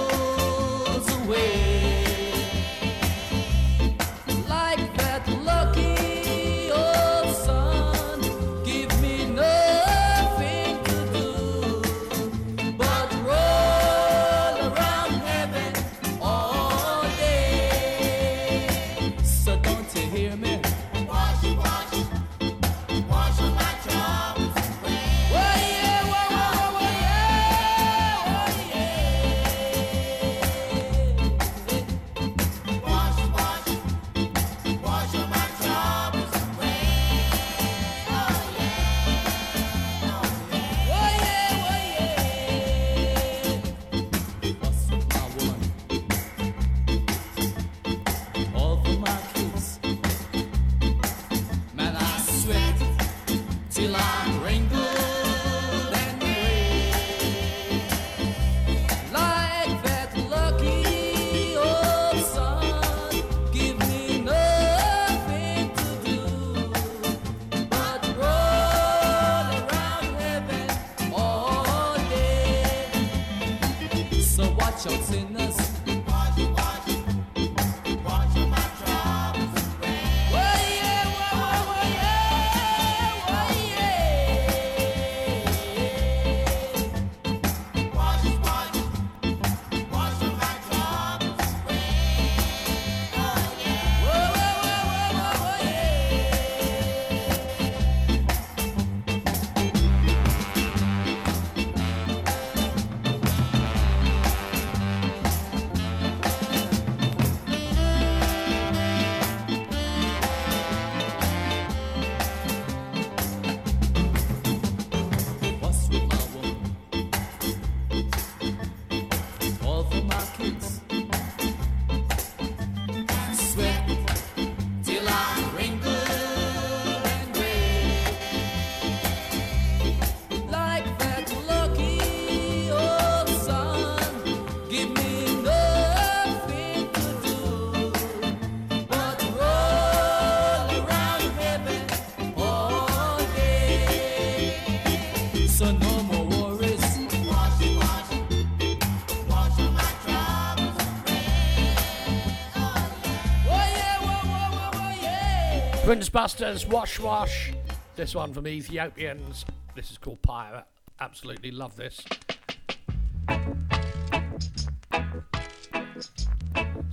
Trends 155.99 156.09
Busters, 156.09 156.65
Wash 156.65 156.97
Wash. 156.97 157.51
This 157.97 158.15
one 158.15 158.33
from 158.33 158.47
Ethiopians. 158.47 159.43
This 159.75 159.91
is 159.91 159.97
called 159.97 160.21
Pirate. 160.21 160.63
Absolutely 161.01 161.51
love 161.51 161.75
this. 161.75 162.01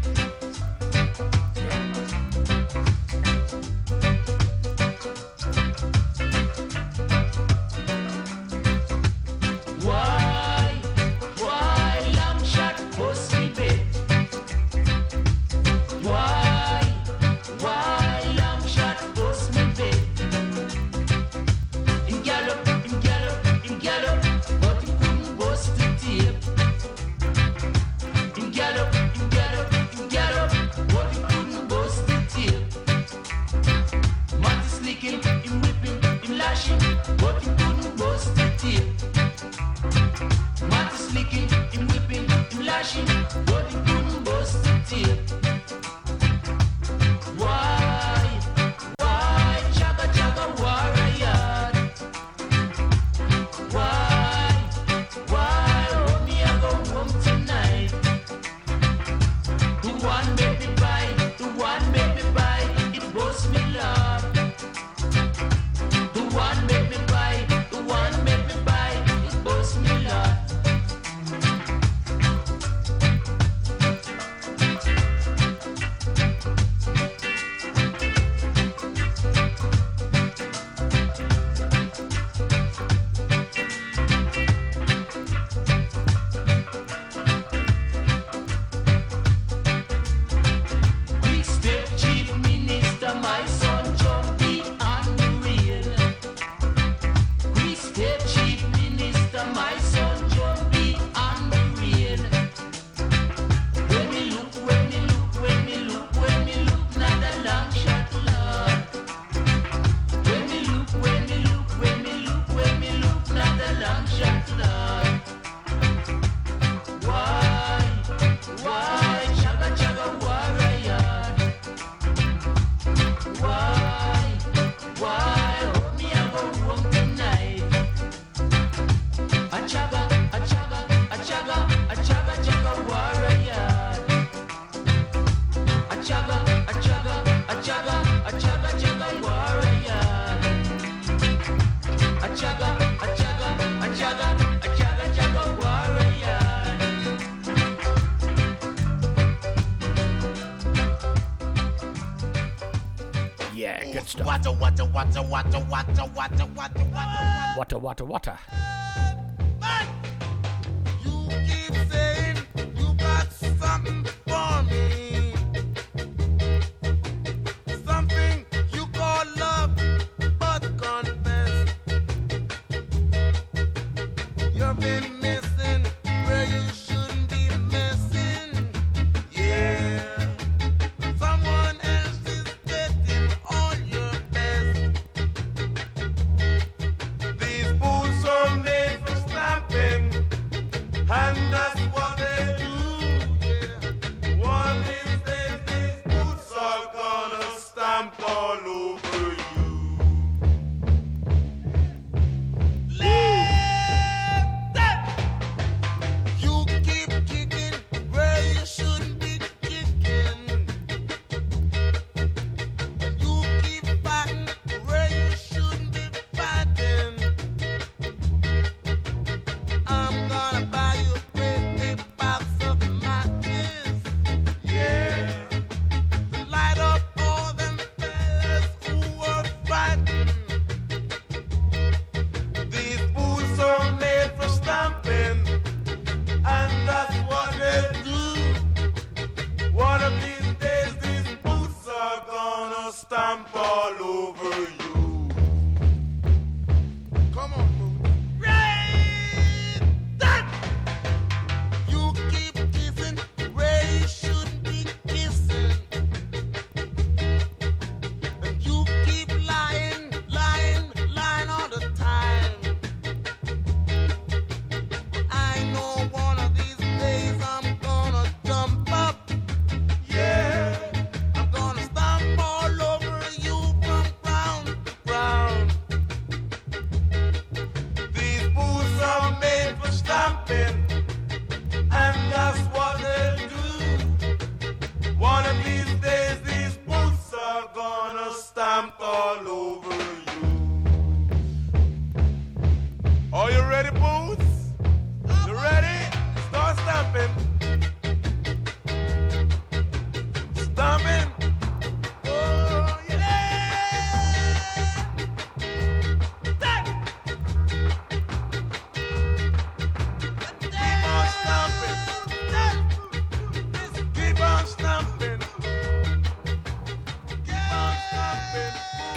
water, 154.53 154.84
water, 154.84 155.22
water, 155.22 155.22
water, 155.22 155.61
water, 155.70 156.05
water, 156.14 156.47
water, 156.55 156.84
water, 156.92 157.57
water, 157.57 157.78
water, 157.78 158.05
water. 158.05 158.38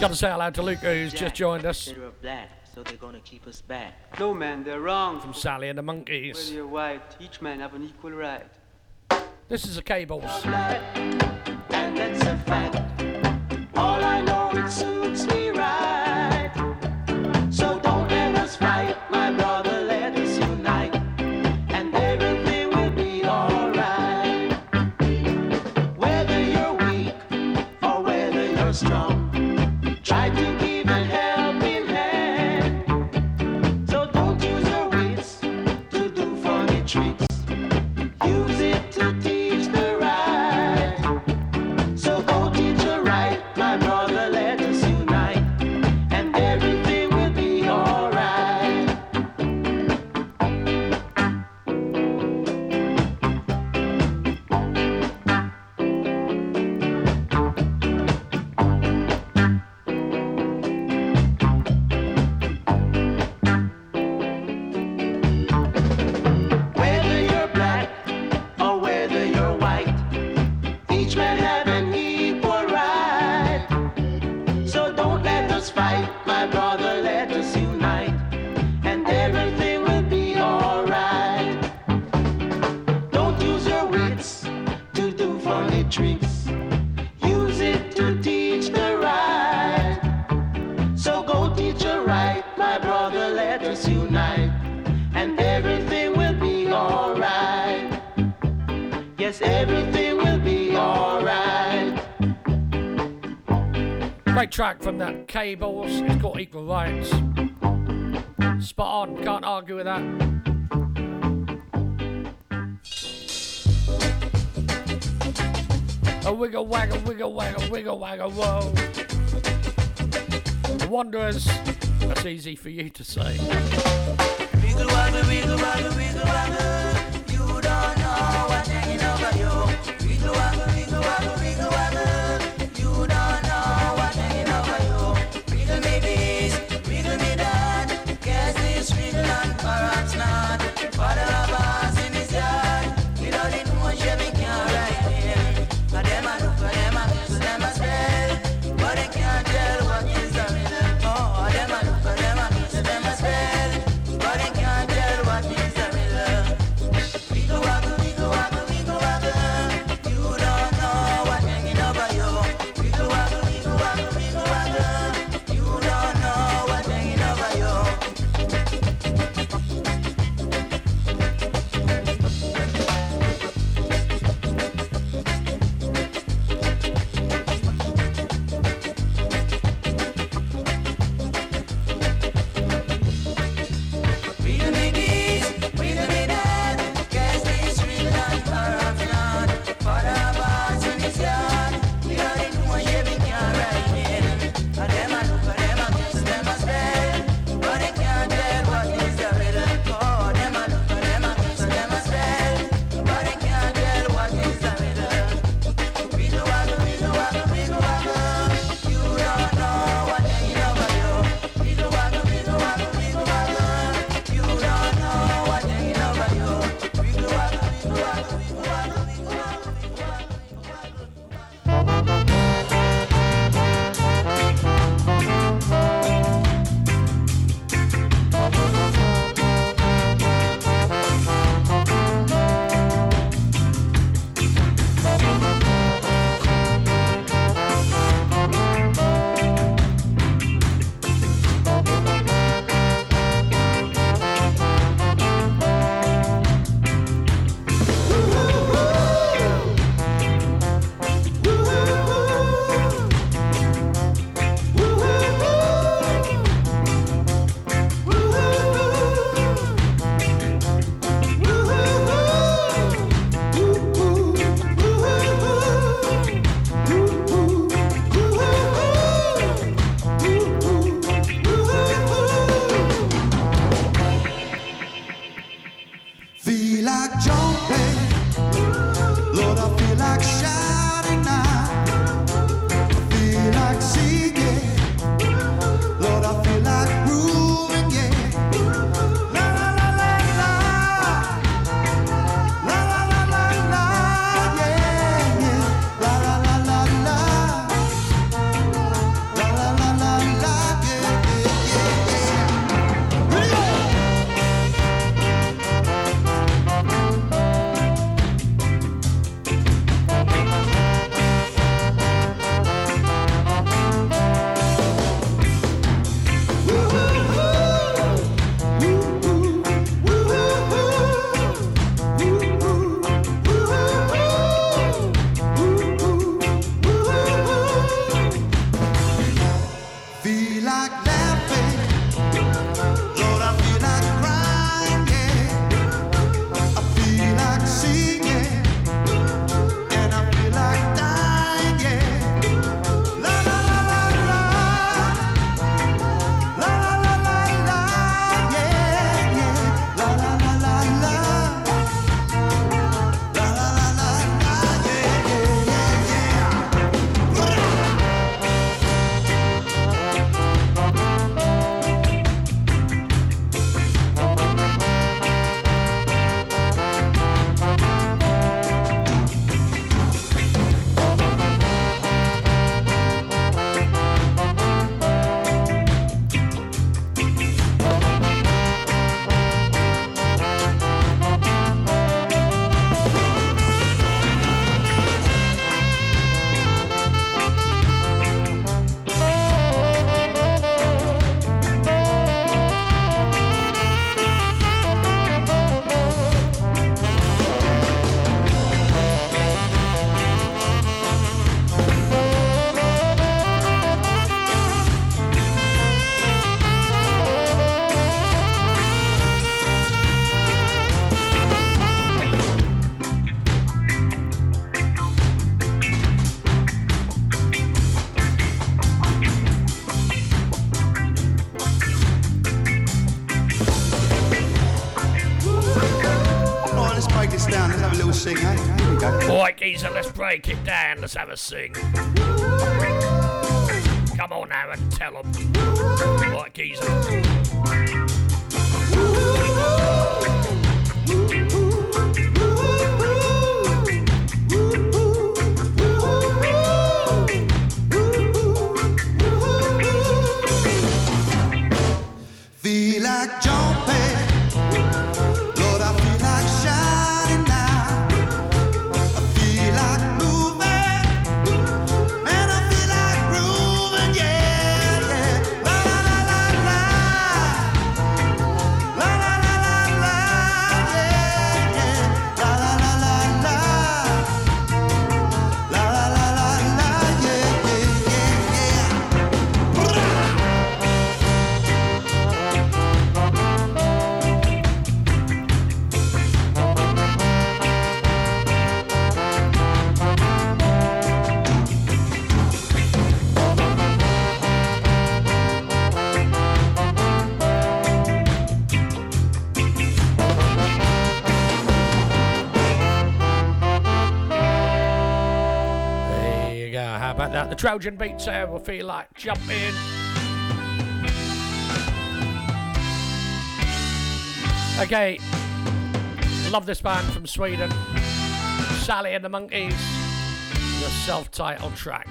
got 0.08 0.14
to 0.14 0.18
say 0.18 0.30
hello 0.30 0.50
to 0.50 0.62
Luca, 0.62 0.94
who's 0.94 1.12
just 1.12 1.34
joined 1.34 1.66
us. 1.66 1.92
So 2.74 2.82
they're 2.82 2.96
gonna 2.96 3.20
keep 3.20 3.46
us 3.46 3.60
back. 3.60 4.18
No, 4.18 4.32
man, 4.32 4.64
they're 4.64 4.80
wrong. 4.80 5.20
From 5.20 5.34
Sally 5.34 5.68
and 5.68 5.76
the 5.76 5.82
Monkeys. 5.82 6.50
You're 6.50 6.66
white, 6.66 7.16
each 7.20 7.42
man 7.42 7.60
have 7.60 7.74
an 7.74 7.84
equal 7.84 8.12
right. 8.12 8.46
This 9.48 9.66
is 9.66 9.76
the 9.76 9.82
cables. 9.82 10.24
tables, 105.48 105.90
it's 105.90 106.20
got 106.20 106.38
equal 106.38 106.66
rights. 106.66 107.08
Spot 108.60 109.08
on, 109.08 109.24
can't 109.24 109.46
argue 109.46 109.76
with 109.76 109.86
that. 109.86 110.02
A 116.26 116.32
wiggle 116.34 116.66
waggle, 116.66 117.00
wiggle 117.00 117.32
waggle, 117.32 117.70
wiggle 117.70 117.98
waggle, 117.98 118.30
whoa. 118.30 118.60
The 120.76 120.86
Wanderers, 120.90 121.46
that's 122.00 122.26
easy 122.26 122.54
for 122.54 122.68
you 122.68 122.90
to 122.90 123.02
say. 123.02 123.38
Wiggle 124.62 124.86
waggle, 124.86 125.22
wiggle 125.28 125.56
waggle, 125.56 125.96
wiggle 125.96 126.24
waggle. 126.24 127.17
Break 430.18 430.48
it 430.48 430.62
down. 430.64 431.00
Let's 431.00 431.14
have 431.14 431.28
a 431.28 431.36
sing. 431.36 431.72
Trojan 507.58 507.96
beats 507.96 508.26
there 508.26 508.46
will 508.46 508.60
feel 508.60 508.86
like 508.86 509.12
jumping. 509.14 509.74
Okay. 514.78 515.18
Love 516.52 516.66
this 516.66 516.80
band 516.80 517.12
from 517.12 517.26
Sweden. 517.26 517.68
Sally 518.82 519.12
and 519.14 519.24
the 519.24 519.28
Monkeys. 519.28 519.74
The 520.52 520.88
self 521.04 521.32
titled 521.32 521.74
track. 521.74 522.06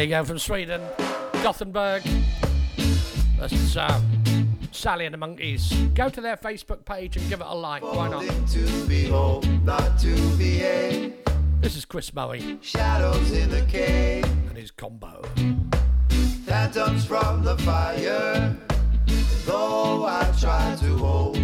There 0.00 0.06
you 0.06 0.14
go 0.14 0.24
from 0.24 0.38
Sweden, 0.38 0.80
Gothenburg. 1.42 2.02
That's 3.38 3.76
uh, 3.76 4.00
Sally 4.72 5.04
and 5.04 5.12
the 5.12 5.18
Monkeys. 5.18 5.70
Go 5.92 6.08
to 6.08 6.22
their 6.22 6.38
Facebook 6.38 6.86
page 6.86 7.18
and 7.18 7.28
give 7.28 7.42
it 7.42 7.46
a 7.46 7.54
like. 7.54 7.82
Why 7.82 8.08
not? 8.08 8.24
Behold, 8.88 9.46
not. 9.62 9.98
This 9.98 11.76
is 11.76 11.84
Chris 11.84 12.08
Bowie 12.08 12.58
Shadows 12.62 13.30
in 13.32 13.50
the 13.50 13.60
cave. 13.66 14.24
and 14.24 14.56
his 14.56 14.70
combo. 14.70 15.20
Phantoms 16.46 17.04
from 17.04 17.44
the 17.44 17.58
fire. 17.58 18.56
Though 19.44 20.06
I 20.06 20.32
try 20.40 20.76
to 20.80 20.96
hold 20.96 21.36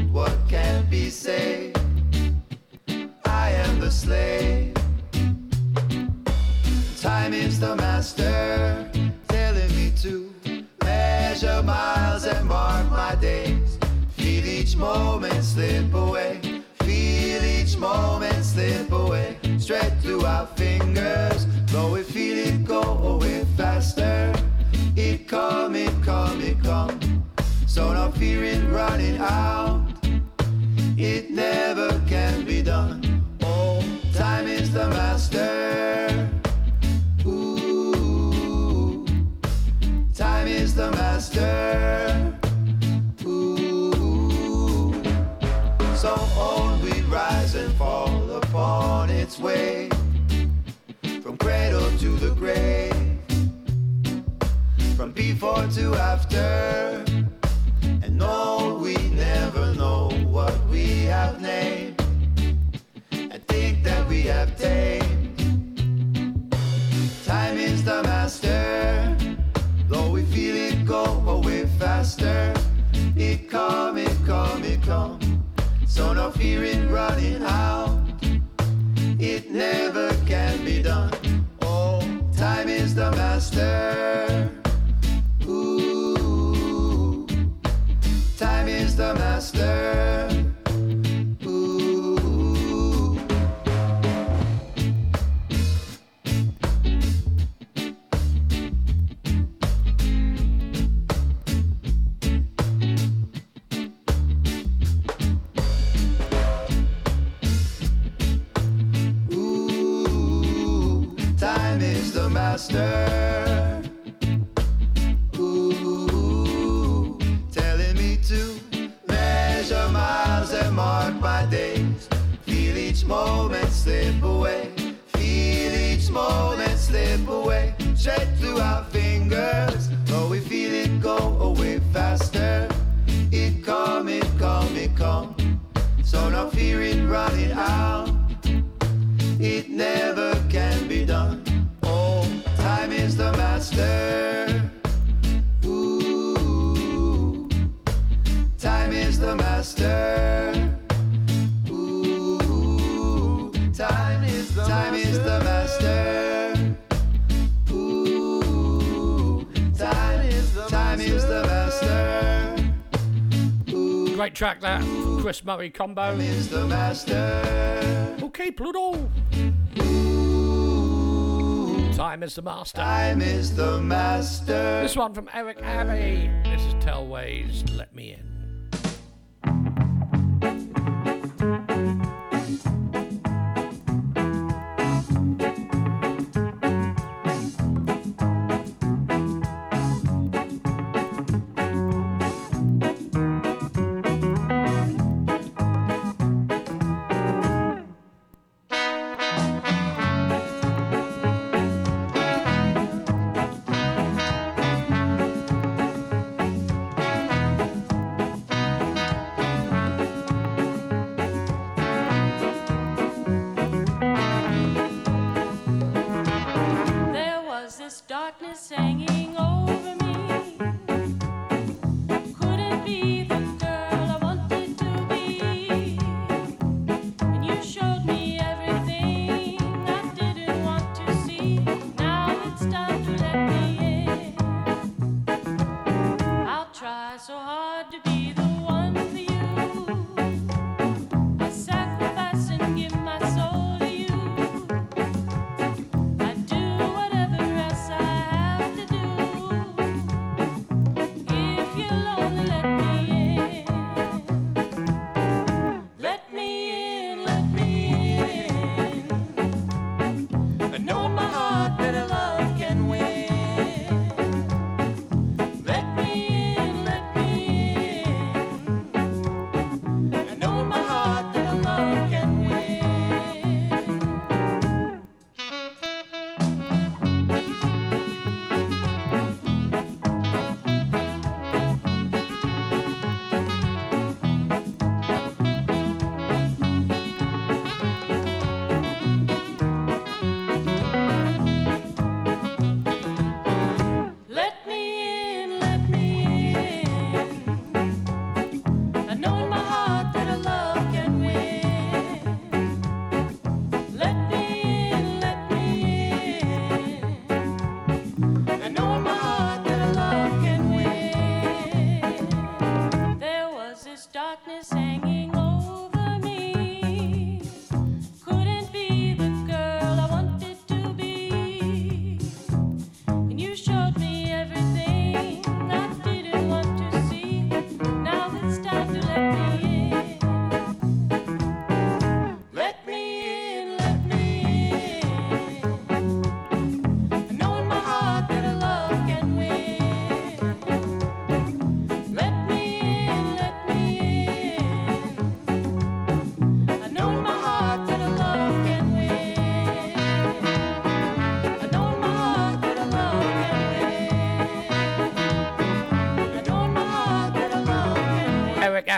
grade. 52.46 53.18
From 54.96 55.10
before 55.10 55.66
to 55.78 55.94
after, 55.96 57.04
and 58.02 58.16
no, 58.16 58.78
we 58.80 58.94
never 59.10 59.74
know 59.74 60.10
what 60.36 60.54
we 60.68 61.06
have 61.14 61.40
named. 61.40 62.00
I 63.34 63.38
think 63.48 63.82
that 63.82 64.06
we 64.06 64.20
have 64.34 64.56
tamed. 64.56 65.34
Time 67.24 67.56
is 67.58 67.82
the 67.82 68.00
master, 68.04 69.16
though 69.88 70.10
we 70.10 70.22
feel 70.26 70.54
it 70.54 70.86
go 70.86 71.04
away 71.26 71.66
faster. 71.80 72.54
It 73.16 73.50
come, 73.50 73.98
it 73.98 74.16
come, 74.24 74.62
it 74.62 74.82
come. 74.82 75.18
So 75.84 76.12
no 76.12 76.30
fear 76.30 76.62
in 76.62 76.90
running 76.90 77.42
out. 77.42 78.06
It 79.18 79.50
never 79.50 80.14
can 80.26 80.64
be 80.64 80.80
done 80.80 81.15
the 82.96 83.10
master. 83.10 84.50
Ooh, 85.46 87.26
time 88.38 88.68
is 88.68 88.96
the 88.96 89.12
master. 89.14 90.05
Murray 165.46 165.70
combo. 165.70 166.10
Okay, 168.20 168.50
Pluto. 168.50 169.08
Ooh, 169.80 171.12
Time 171.92 172.24
is 172.24 172.34
the 172.34 172.42
master. 172.42 172.78
Time 172.78 173.22
is 173.22 173.54
the 173.54 173.80
master. 173.80 174.82
This 174.82 174.96
one 174.96 175.14
from 175.14 175.30
Eric 175.32 175.62
Abbey. 175.62 176.28
This 176.42 176.62
is 176.62 176.74
Tellways. 176.84 177.62
Let 177.78 177.94
me 177.94 178.14
in. 178.14 178.35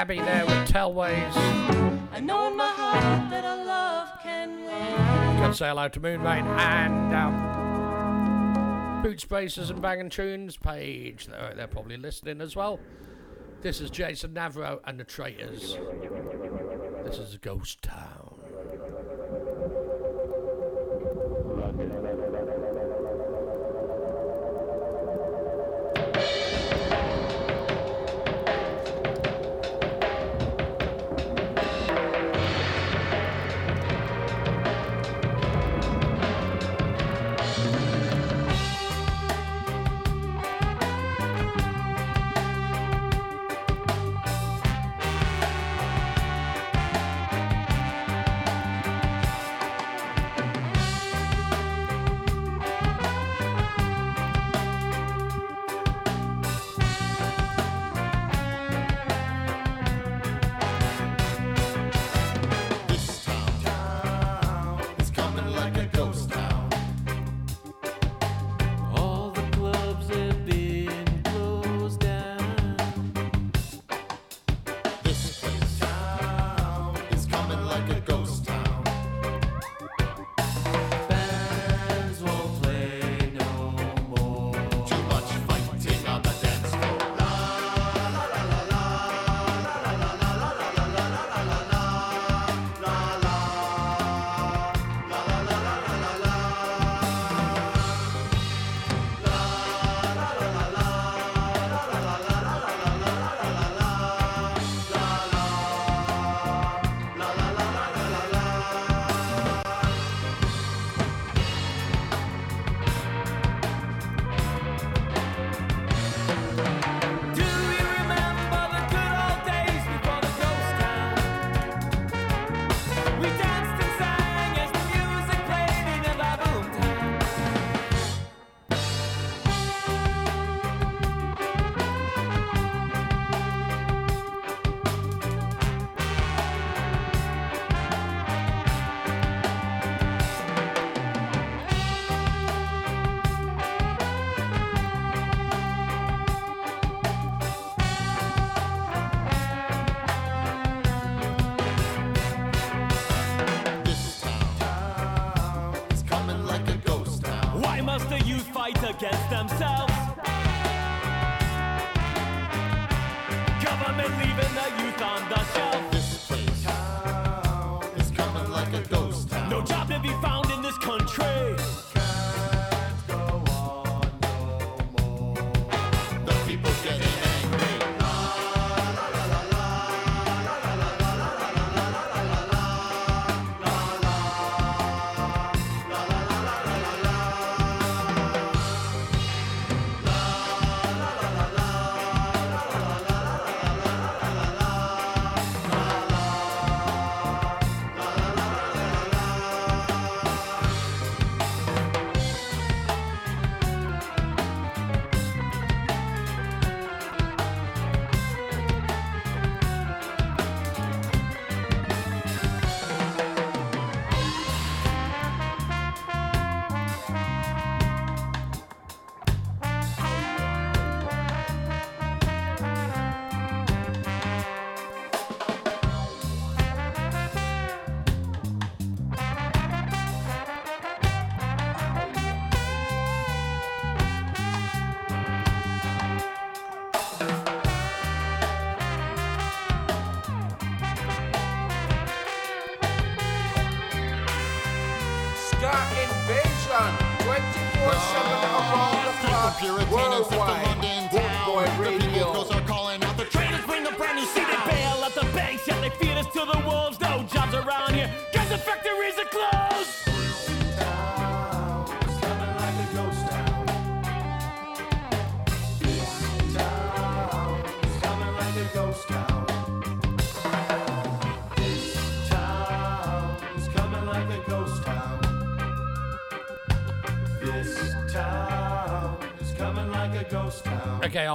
Abbey 0.09 0.20
there 0.20 0.47
with 0.47 0.66
Tellways. 0.70 1.36
I 2.12 2.20
know 2.20 2.48
in 2.48 2.56
my 2.56 2.66
heart 2.66 3.28
that 3.28 3.44
our 3.44 3.62
love 3.62 4.09
can 4.22 4.64
win. 4.64 4.97
Come 5.36 5.52
say 5.52 5.68
hello 5.68 5.86
to 5.86 6.01
Moonmate 6.01 6.47
and 6.47 7.14
um, 7.14 9.02
Boot 9.02 9.20
Spacers 9.20 9.68
and 9.68 9.82
Bangin' 9.82 10.09
Tunes 10.09 10.56
page. 10.56 11.26
They're, 11.26 11.52
they're 11.55 11.66
probably 11.66 11.98
listening 11.98 12.40
as 12.40 12.56
well. 12.56 12.80
This 13.60 13.82
is 13.82 13.90
Jason 13.90 14.32
Navro 14.32 14.80
and 14.86 14.98
the 14.98 15.05
Traitors. 15.05 15.76
This 17.05 17.18
is 17.18 17.36
Ghost 17.43 17.82
Town. 17.82 17.97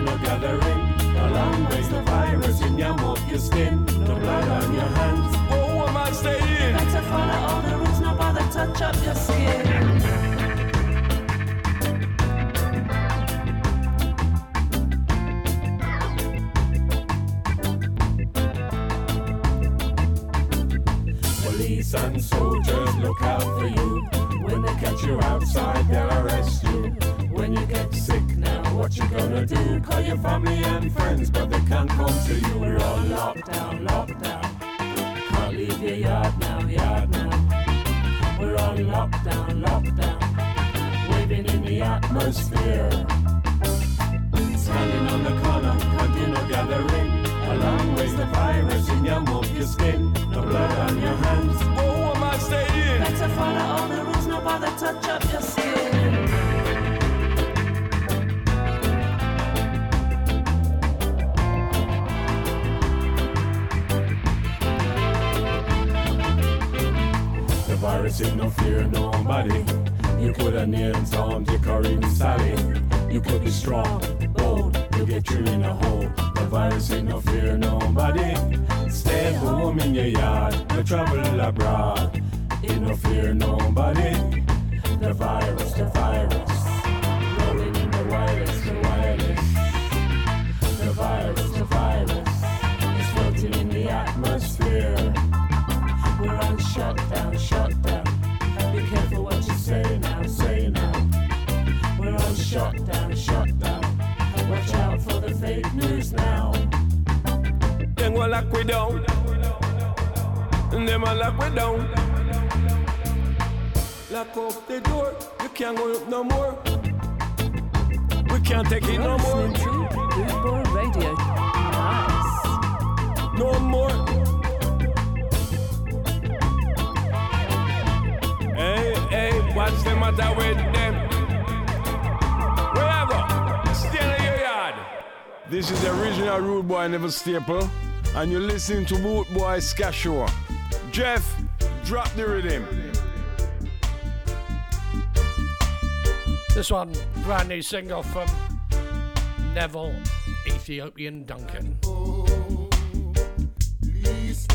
no 0.00 0.16
gathering. 0.24 0.80
A 1.14 1.30
long 1.34 1.68
ways 1.68 1.90
the 1.90 2.00
virus 2.00 2.62
in 2.62 2.78
your 2.78 2.94
mouth, 2.94 3.20
your 3.28 3.38
skin, 3.38 3.84
the 3.84 4.14
blood 4.14 4.48
on 4.48 4.72
your 4.72 4.82
hands. 4.82 5.36
Oh, 5.50 5.76
what 5.76 5.88
am 5.90 5.96
I 5.98 6.12
saying? 6.12 6.76
Better 6.76 7.02
follow 7.02 7.34
all 7.34 7.60
the 7.60 7.76
rules, 7.76 8.00
no 8.00 8.14
bother 8.14 8.40
touch 8.50 8.80
up 8.80 9.04
your 9.04 9.14
skin. 9.14 10.30
And 21.94 22.22
soldiers 22.22 22.96
look 22.96 23.20
out 23.22 23.42
for 23.42 23.66
you. 23.66 24.00
When 24.44 24.62
they 24.62 24.74
catch 24.74 25.02
you 25.02 25.20
outside, 25.20 25.88
they'll 25.88 26.12
arrest 26.20 26.62
you. 26.64 26.90
When 27.30 27.52
you 27.54 27.66
get 27.66 27.92
sick 27.94 28.22
now, 28.36 28.62
what 28.76 28.96
you 28.96 29.08
gonna 29.08 29.44
do? 29.44 29.80
Call 29.80 30.00
your 30.00 30.16
family 30.18 30.62
and 30.62 30.92
friends, 30.92 31.30
but 31.30 31.50
they 31.50 31.60
can't 31.60 31.90
come 31.90 32.14
to 32.26 32.34
you. 32.34 32.58
We're 32.58 32.78
on 32.78 33.10
locked 33.10 33.52
down. 33.52 33.86
Can't 35.30 35.56
leave 35.56 35.82
your 35.82 35.94
yard 35.94 36.38
now, 36.38 36.60
yard 36.66 37.10
now. 37.10 38.38
We're 38.38 38.56
on 38.56 38.76
lockdown, 38.78 39.64
lockdown. 39.64 41.10
Waving 41.10 41.46
in 41.46 41.62
the 41.64 41.80
atmosphere. 41.82 42.90
Standing 44.56 45.08
on 45.08 45.24
the 45.24 45.40
corner, 45.42 45.76
can't 45.80 46.14
do 46.14 46.26
no 46.28 46.48
gathering. 46.48 47.09
A 47.60 47.62
long 47.62 47.94
ways 47.94 48.16
the 48.16 48.24
virus 48.24 48.88
in 48.88 49.04
your 49.04 49.20
mouth, 49.20 49.50
your 49.54 49.66
skin, 49.66 50.12
no 50.30 50.40
blood 50.40 50.78
on 50.78 50.98
your 50.98 51.14
hands. 51.14 51.58
Oh, 51.62 52.06
what 52.06 52.16
am 52.16 52.24
I 52.24 52.38
saying? 52.38 53.00
Better 53.02 53.28
follow 53.34 53.60
all 53.60 53.88
the 53.88 54.02
rules, 54.02 54.26
no 54.26 54.40
bother 54.40 54.66
touch 54.78 55.08
up 55.08 55.22
your 55.30 55.42
skin. 55.42 56.26
The 67.68 67.76
virus 67.76 68.20
ain't 68.22 68.36
no 68.36 68.48
fear 68.48 68.84
nobody. 68.84 69.64
You 70.18 70.32
could 70.32 70.54
have 70.54 70.68
named 70.68 71.06
Tom, 71.12 71.44
Dick, 71.44 71.66
or 71.66 71.82
even 71.84 72.08
Sally. 72.10 72.56
You 73.12 73.20
could 73.20 73.44
be 73.44 73.50
strong, 73.50 74.00
bold, 74.32 74.78
you 74.96 75.04
get 75.04 75.28
you 75.30 75.38
in 75.40 75.62
a 75.62 75.74
hole. 75.74 76.30
Virus 76.51 76.90
ain't 76.90 77.09
no 77.09 77.20
fear 77.20 77.56
nobody. 77.56 78.35
Stay 78.90 79.32
home 79.35 79.78
in 79.78 79.94
your 79.94 80.06
yard, 80.06 80.68
no 80.70 80.82
travel 80.82 81.40
abroad. 81.40 82.20
Ain't 82.64 82.82
no 82.82 82.97
fear 82.97 83.32
nobody. 83.32 84.43
The 84.98 85.12
virus, 85.12 85.72
the 85.74 85.85
virus. 85.85 86.51
Rolling 87.39 87.77
in 87.77 87.90
the 87.93 88.05
wireless, 88.10 88.60
the 88.62 88.74
wireless. 88.82 89.40
The 90.81 90.90
virus, 90.90 91.51
the 91.52 91.64
virus. 91.64 92.28
It's 92.98 93.10
floating 93.10 93.55
in 93.55 93.68
the 93.68 93.89
atmosphere. 93.89 95.30
News 106.10 106.20
now. 106.20 106.52
Them 107.96 108.14
go 108.14 108.26
lock 108.26 108.52
we 108.52 108.64
down. 108.64 109.04
Them 110.70 111.04
a 111.04 111.14
lock 111.14 111.38
we 111.38 111.54
down. 111.54 111.88
Lock 114.10 114.36
up 114.36 114.66
the 114.66 114.80
door. 114.80 115.14
You 115.42 115.48
can't 115.50 115.76
go 115.76 115.92
up 115.94 116.08
no 116.08 116.24
more. 116.24 116.58
We 118.32 118.40
can't 118.40 118.68
take 118.68 118.84
it 118.84 118.98
no 118.98 119.18
more. 119.18 119.48
Radio. 120.74 121.14
Nice. 121.14 122.44
No 123.38 123.60
more. 123.60 123.90
Hey, 128.54 128.94
hey, 129.10 129.32
what's 129.54 129.82
the 129.82 129.96
matter 129.96 130.34
with 130.36 130.58
them? 130.74 130.94
Wherever, 132.74 133.39
This 135.51 135.68
is 135.72 135.82
the 135.82 135.90
original 136.01 136.39
Rude 136.39 136.68
Boy 136.68 136.86
Neville 136.86 137.10
Staple, 137.10 137.68
and 138.14 138.31
you're 138.31 138.40
listening 138.40 138.86
to 138.86 138.94
Boot 138.94 139.27
Boy 139.35 139.59
Skashua. 139.59 140.31
Jeff, 140.93 141.27
drop 141.85 142.09
the 142.14 142.24
rhythm. 142.24 142.64
This 146.55 146.70
one, 146.70 146.93
brand 147.24 147.48
new 147.48 147.62
single 147.62 148.05
from 148.05 148.28
Neville 149.52 149.97
Ethiopian 150.47 151.24
Duncan. 151.24 151.77
Oh, 151.85 152.68
please 153.82 154.47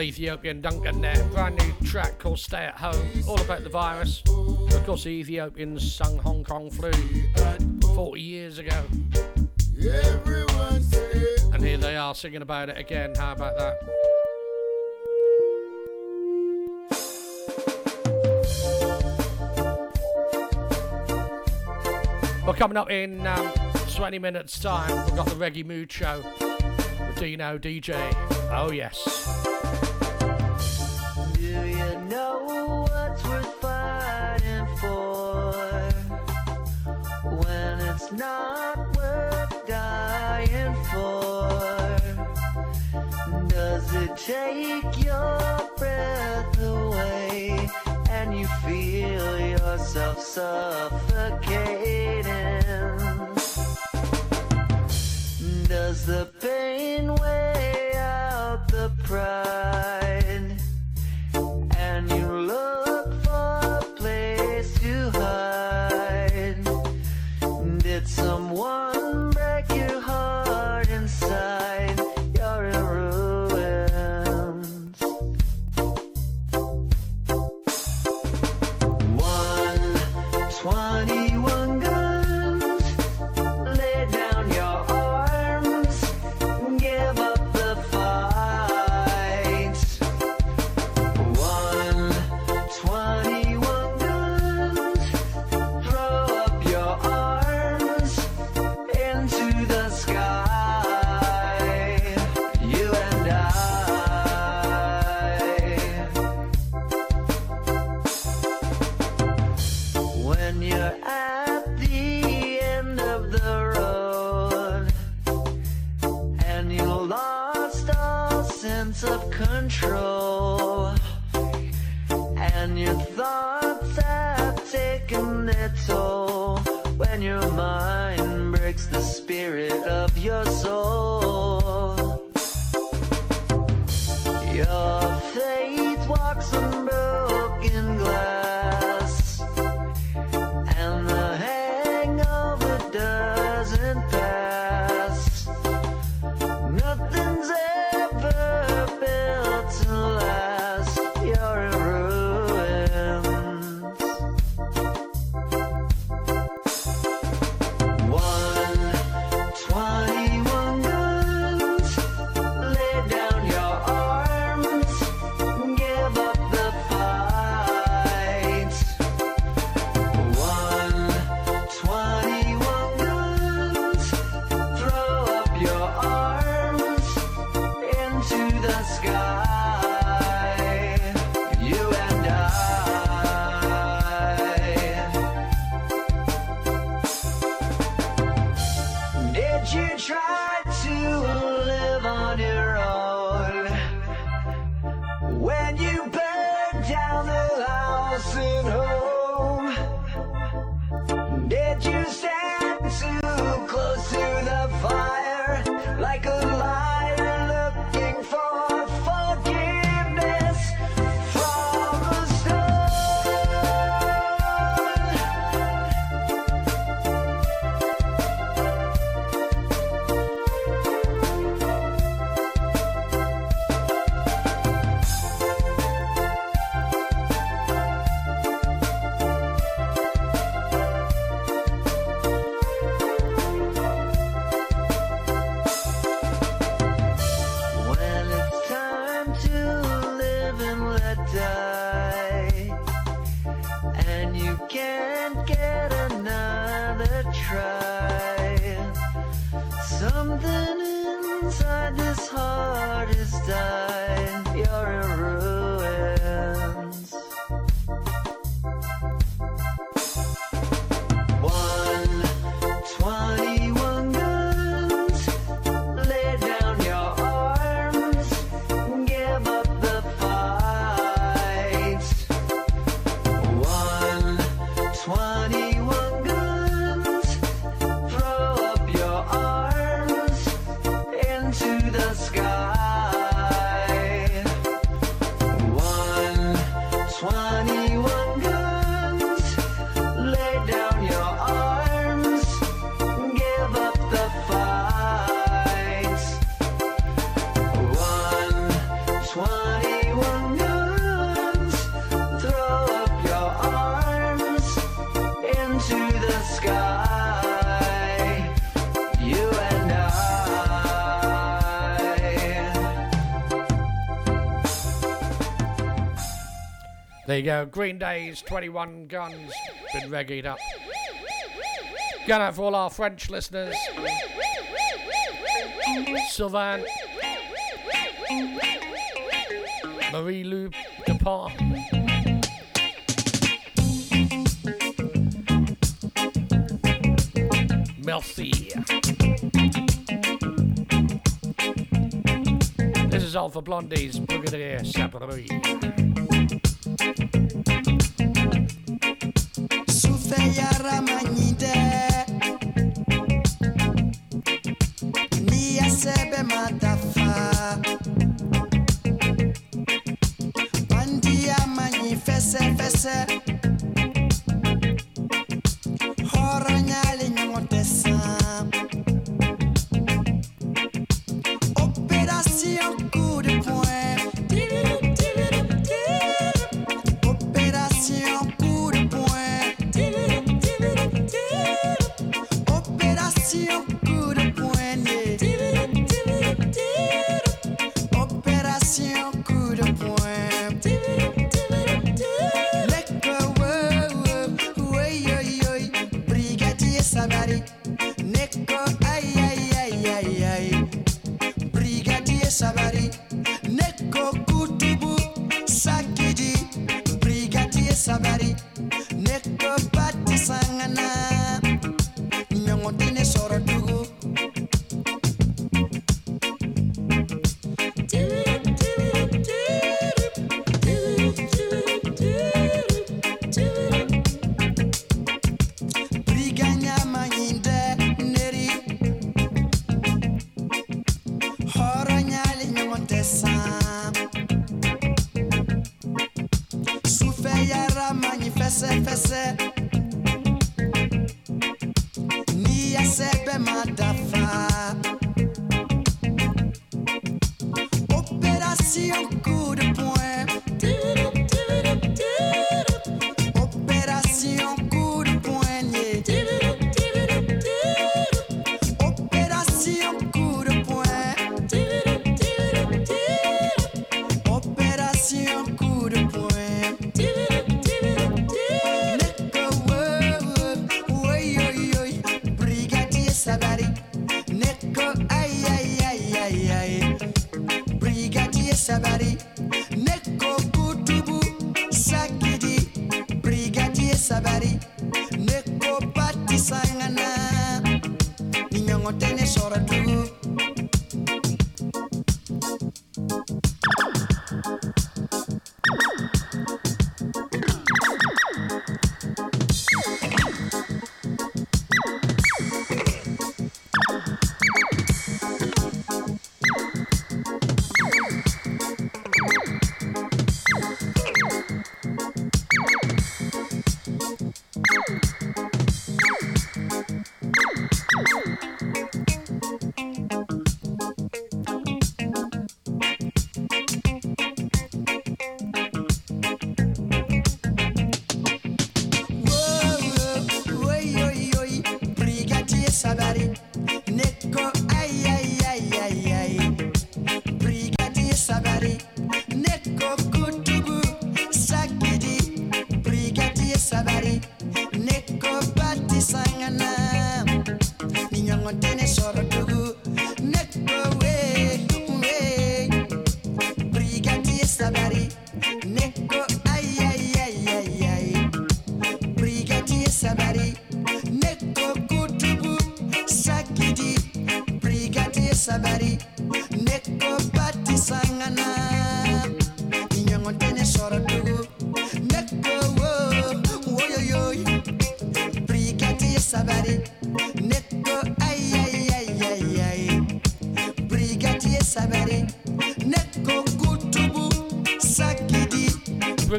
little 0.00 0.08
Ethiopian 0.08 0.60
Duncan 0.60 1.00
there. 1.00 1.22
Brand 1.32 1.58
new 1.58 1.86
track 1.86 2.18
called 2.18 2.38
Stay 2.38 2.64
at 2.64 2.76
Home, 2.76 3.06
all 3.28 3.40
about 3.40 3.64
the 3.64 3.68
virus. 3.68 4.22
Of 4.28 4.84
course, 4.86 5.04
the 5.04 5.10
Ethiopians 5.10 5.92
sung 5.94 6.18
Hong 6.18 6.42
Kong 6.44 6.70
flu 6.70 6.90
uh, 7.36 7.58
40 7.94 8.20
years 8.20 8.58
ago. 8.58 8.82
And 11.52 11.62
here 11.62 11.76
they 11.76 11.96
are 11.96 12.14
singing 12.14 12.42
about 12.42 12.70
it 12.70 12.78
again. 12.78 13.14
How 13.14 13.32
about 13.32 13.58
that? 13.58 13.76
Well, 22.44 22.54
coming 22.54 22.76
up 22.76 22.90
in 22.90 23.26
um, 23.26 23.52
20 23.94 24.18
minutes' 24.18 24.58
time, 24.58 25.04
we've 25.04 25.16
got 25.16 25.26
the 25.26 25.34
Reggae 25.34 25.64
Mood 25.64 25.92
Show 25.92 26.24
with 26.40 27.18
Dino 27.18 27.58
DJ. 27.58 27.94
Oh, 28.52 28.72
yes. 28.72 29.30
take 44.26 45.04
your 45.04 45.70
breath 45.78 46.62
away 46.62 47.68
and 48.10 48.38
you 48.38 48.46
feel 48.66 49.38
yourself 49.40 50.20
suffocating. 50.20 51.70
Does 55.68 56.04
the 56.04 56.28
pain 56.40 57.14
weigh 57.14 57.92
out 57.96 58.68
the 58.68 58.90
pride? 59.04 60.09
There 317.30 317.38
you 317.38 317.44
go. 317.44 317.64
Green 317.64 317.96
Day's 317.96 318.42
21 318.42 319.06
Guns 319.06 319.52
been 319.92 320.10
reggaed 320.10 320.46
up. 320.46 320.58
Going 322.26 322.42
out 322.42 322.56
for 322.56 322.62
all 322.62 322.74
our 322.74 322.90
French 322.90 323.30
listeners. 323.30 323.76
Sylvain. 326.30 326.84
Marie 330.10 330.42
Lou 330.42 330.70
Dupont. 331.06 331.52
Merci. 338.04 338.72
This 343.08 343.22
is 343.22 343.36
Alpha 343.36 343.62
Blondy's 343.62 344.18
Brigadier 344.18 344.80
Sabari. 344.80 346.29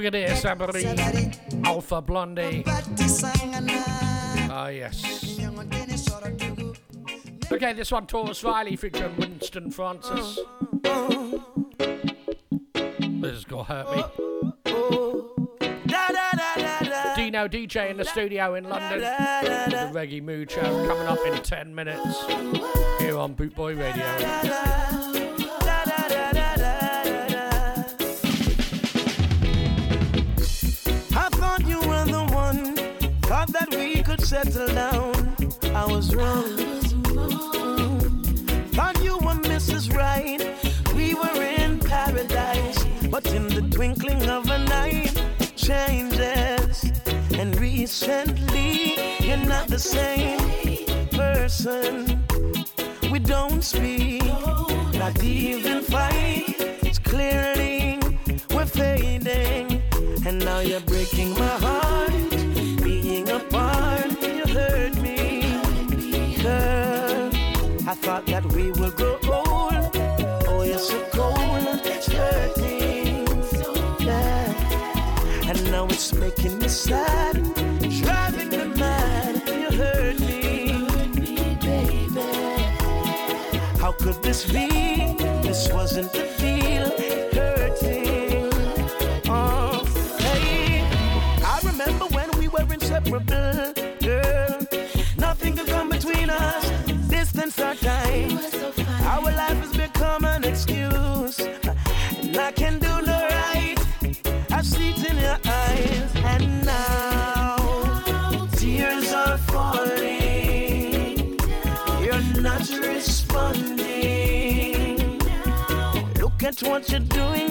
look 0.02 0.14
at 0.14 0.30
this, 0.30 0.44
Abari. 0.44 1.66
Alpha 1.66 2.02
Blondy. 2.02 2.64
Ah, 4.50 4.66
oh, 4.66 4.68
yes. 4.70 5.40
Okay, 7.52 7.74
this 7.74 7.92
one, 7.92 8.08
Tarrus 8.08 8.44
Riley 8.44 8.76
featuring 8.76 9.16
Winston 9.18 9.70
Francis. 9.72 10.40
This 13.22 13.34
is 13.34 13.46
gonna 13.46 13.64
hurt 13.64 13.96
me. 13.96 14.04
Dino 17.16 17.48
DJ 17.48 17.92
in 17.92 17.98
the 17.98 18.06
studio 18.06 18.56
in 18.56 18.64
London. 18.64 19.02
The 19.02 19.92
Reggae 19.94 20.24
Mood 20.24 20.50
Show 20.50 20.88
coming 20.88 21.08
up 21.08 21.20
in 21.28 21.44
10 21.44 21.76
minutes 21.76 22.26
here 23.00 23.18
on 23.18 23.36
Bootboy 23.36 23.78
Radio. 23.78 25.31
Settle 34.44 34.68
down. 34.74 35.36
I 35.76 35.86
was 35.86 36.16
wrong. 36.16 36.44
Thought 38.76 39.04
you 39.04 39.18
were 39.18 39.40
Mrs. 39.54 39.94
Right. 39.96 40.42
We 40.96 41.14
were 41.14 41.44
in 41.44 41.80
paradise, 41.80 42.84
but 43.10 43.26
in 43.34 43.48
the 43.48 43.62
twinkling 43.70 44.30
of 44.30 44.50
an 44.50 44.72
eye, 44.72 45.10
changes. 45.56 46.92
And 47.34 47.60
recently, 47.60 48.96
you're 49.20 49.46
not 49.46 49.68
the 49.68 49.80
same 49.80 50.40
person. 51.12 52.01
We 68.56 68.72
would 68.72 68.96
grow 68.96 69.18
old. 69.26 69.90
Oh, 70.48 70.64
you're 70.64 70.80
so 70.80 71.00
cold, 71.12 71.64
hurting. 72.08 73.28
And 75.50 75.72
now 75.72 75.86
it's 75.86 76.14
making 76.14 76.60
me 76.60 76.68
sad, 76.68 77.34
driving 78.02 78.50
me 78.50 78.66
mad. 78.80 79.42
You 79.48 79.72
hurt 79.78 80.20
me. 80.20 80.88
How 83.80 83.92
could 83.92 84.22
this 84.24 84.46
be? 84.52 84.68
This 85.42 85.72
wasn't 85.72 86.12
what 116.64 116.90
you're 116.92 117.00
doing 117.00 117.51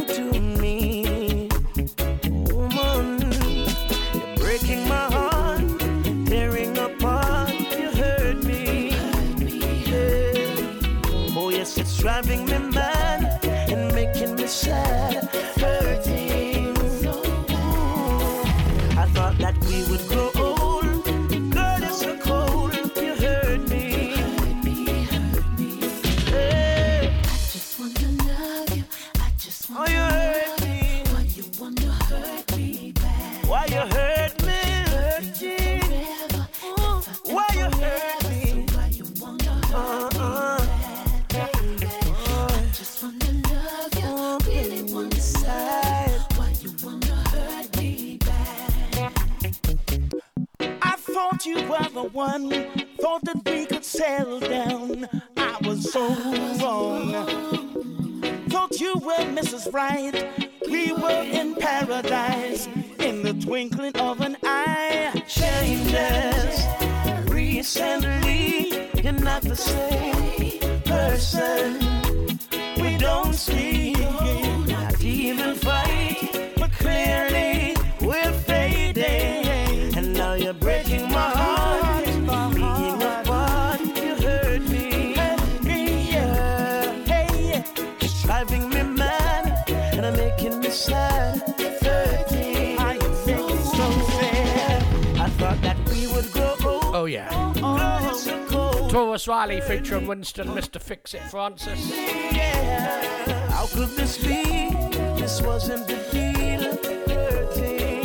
featuring 100.24 100.54
Winston, 100.54 100.80
Mr. 100.80 100.82
Fix 100.82 101.14
It 101.14 101.22
Francis. 101.22 101.90
Yeah. 101.90 103.50
How 103.50 103.66
could 103.66 103.88
this 103.90 104.18
be? 104.18 104.70
This 105.18 105.40
wasn't 105.42 105.86
the 105.86 105.96
deal. 106.12 106.60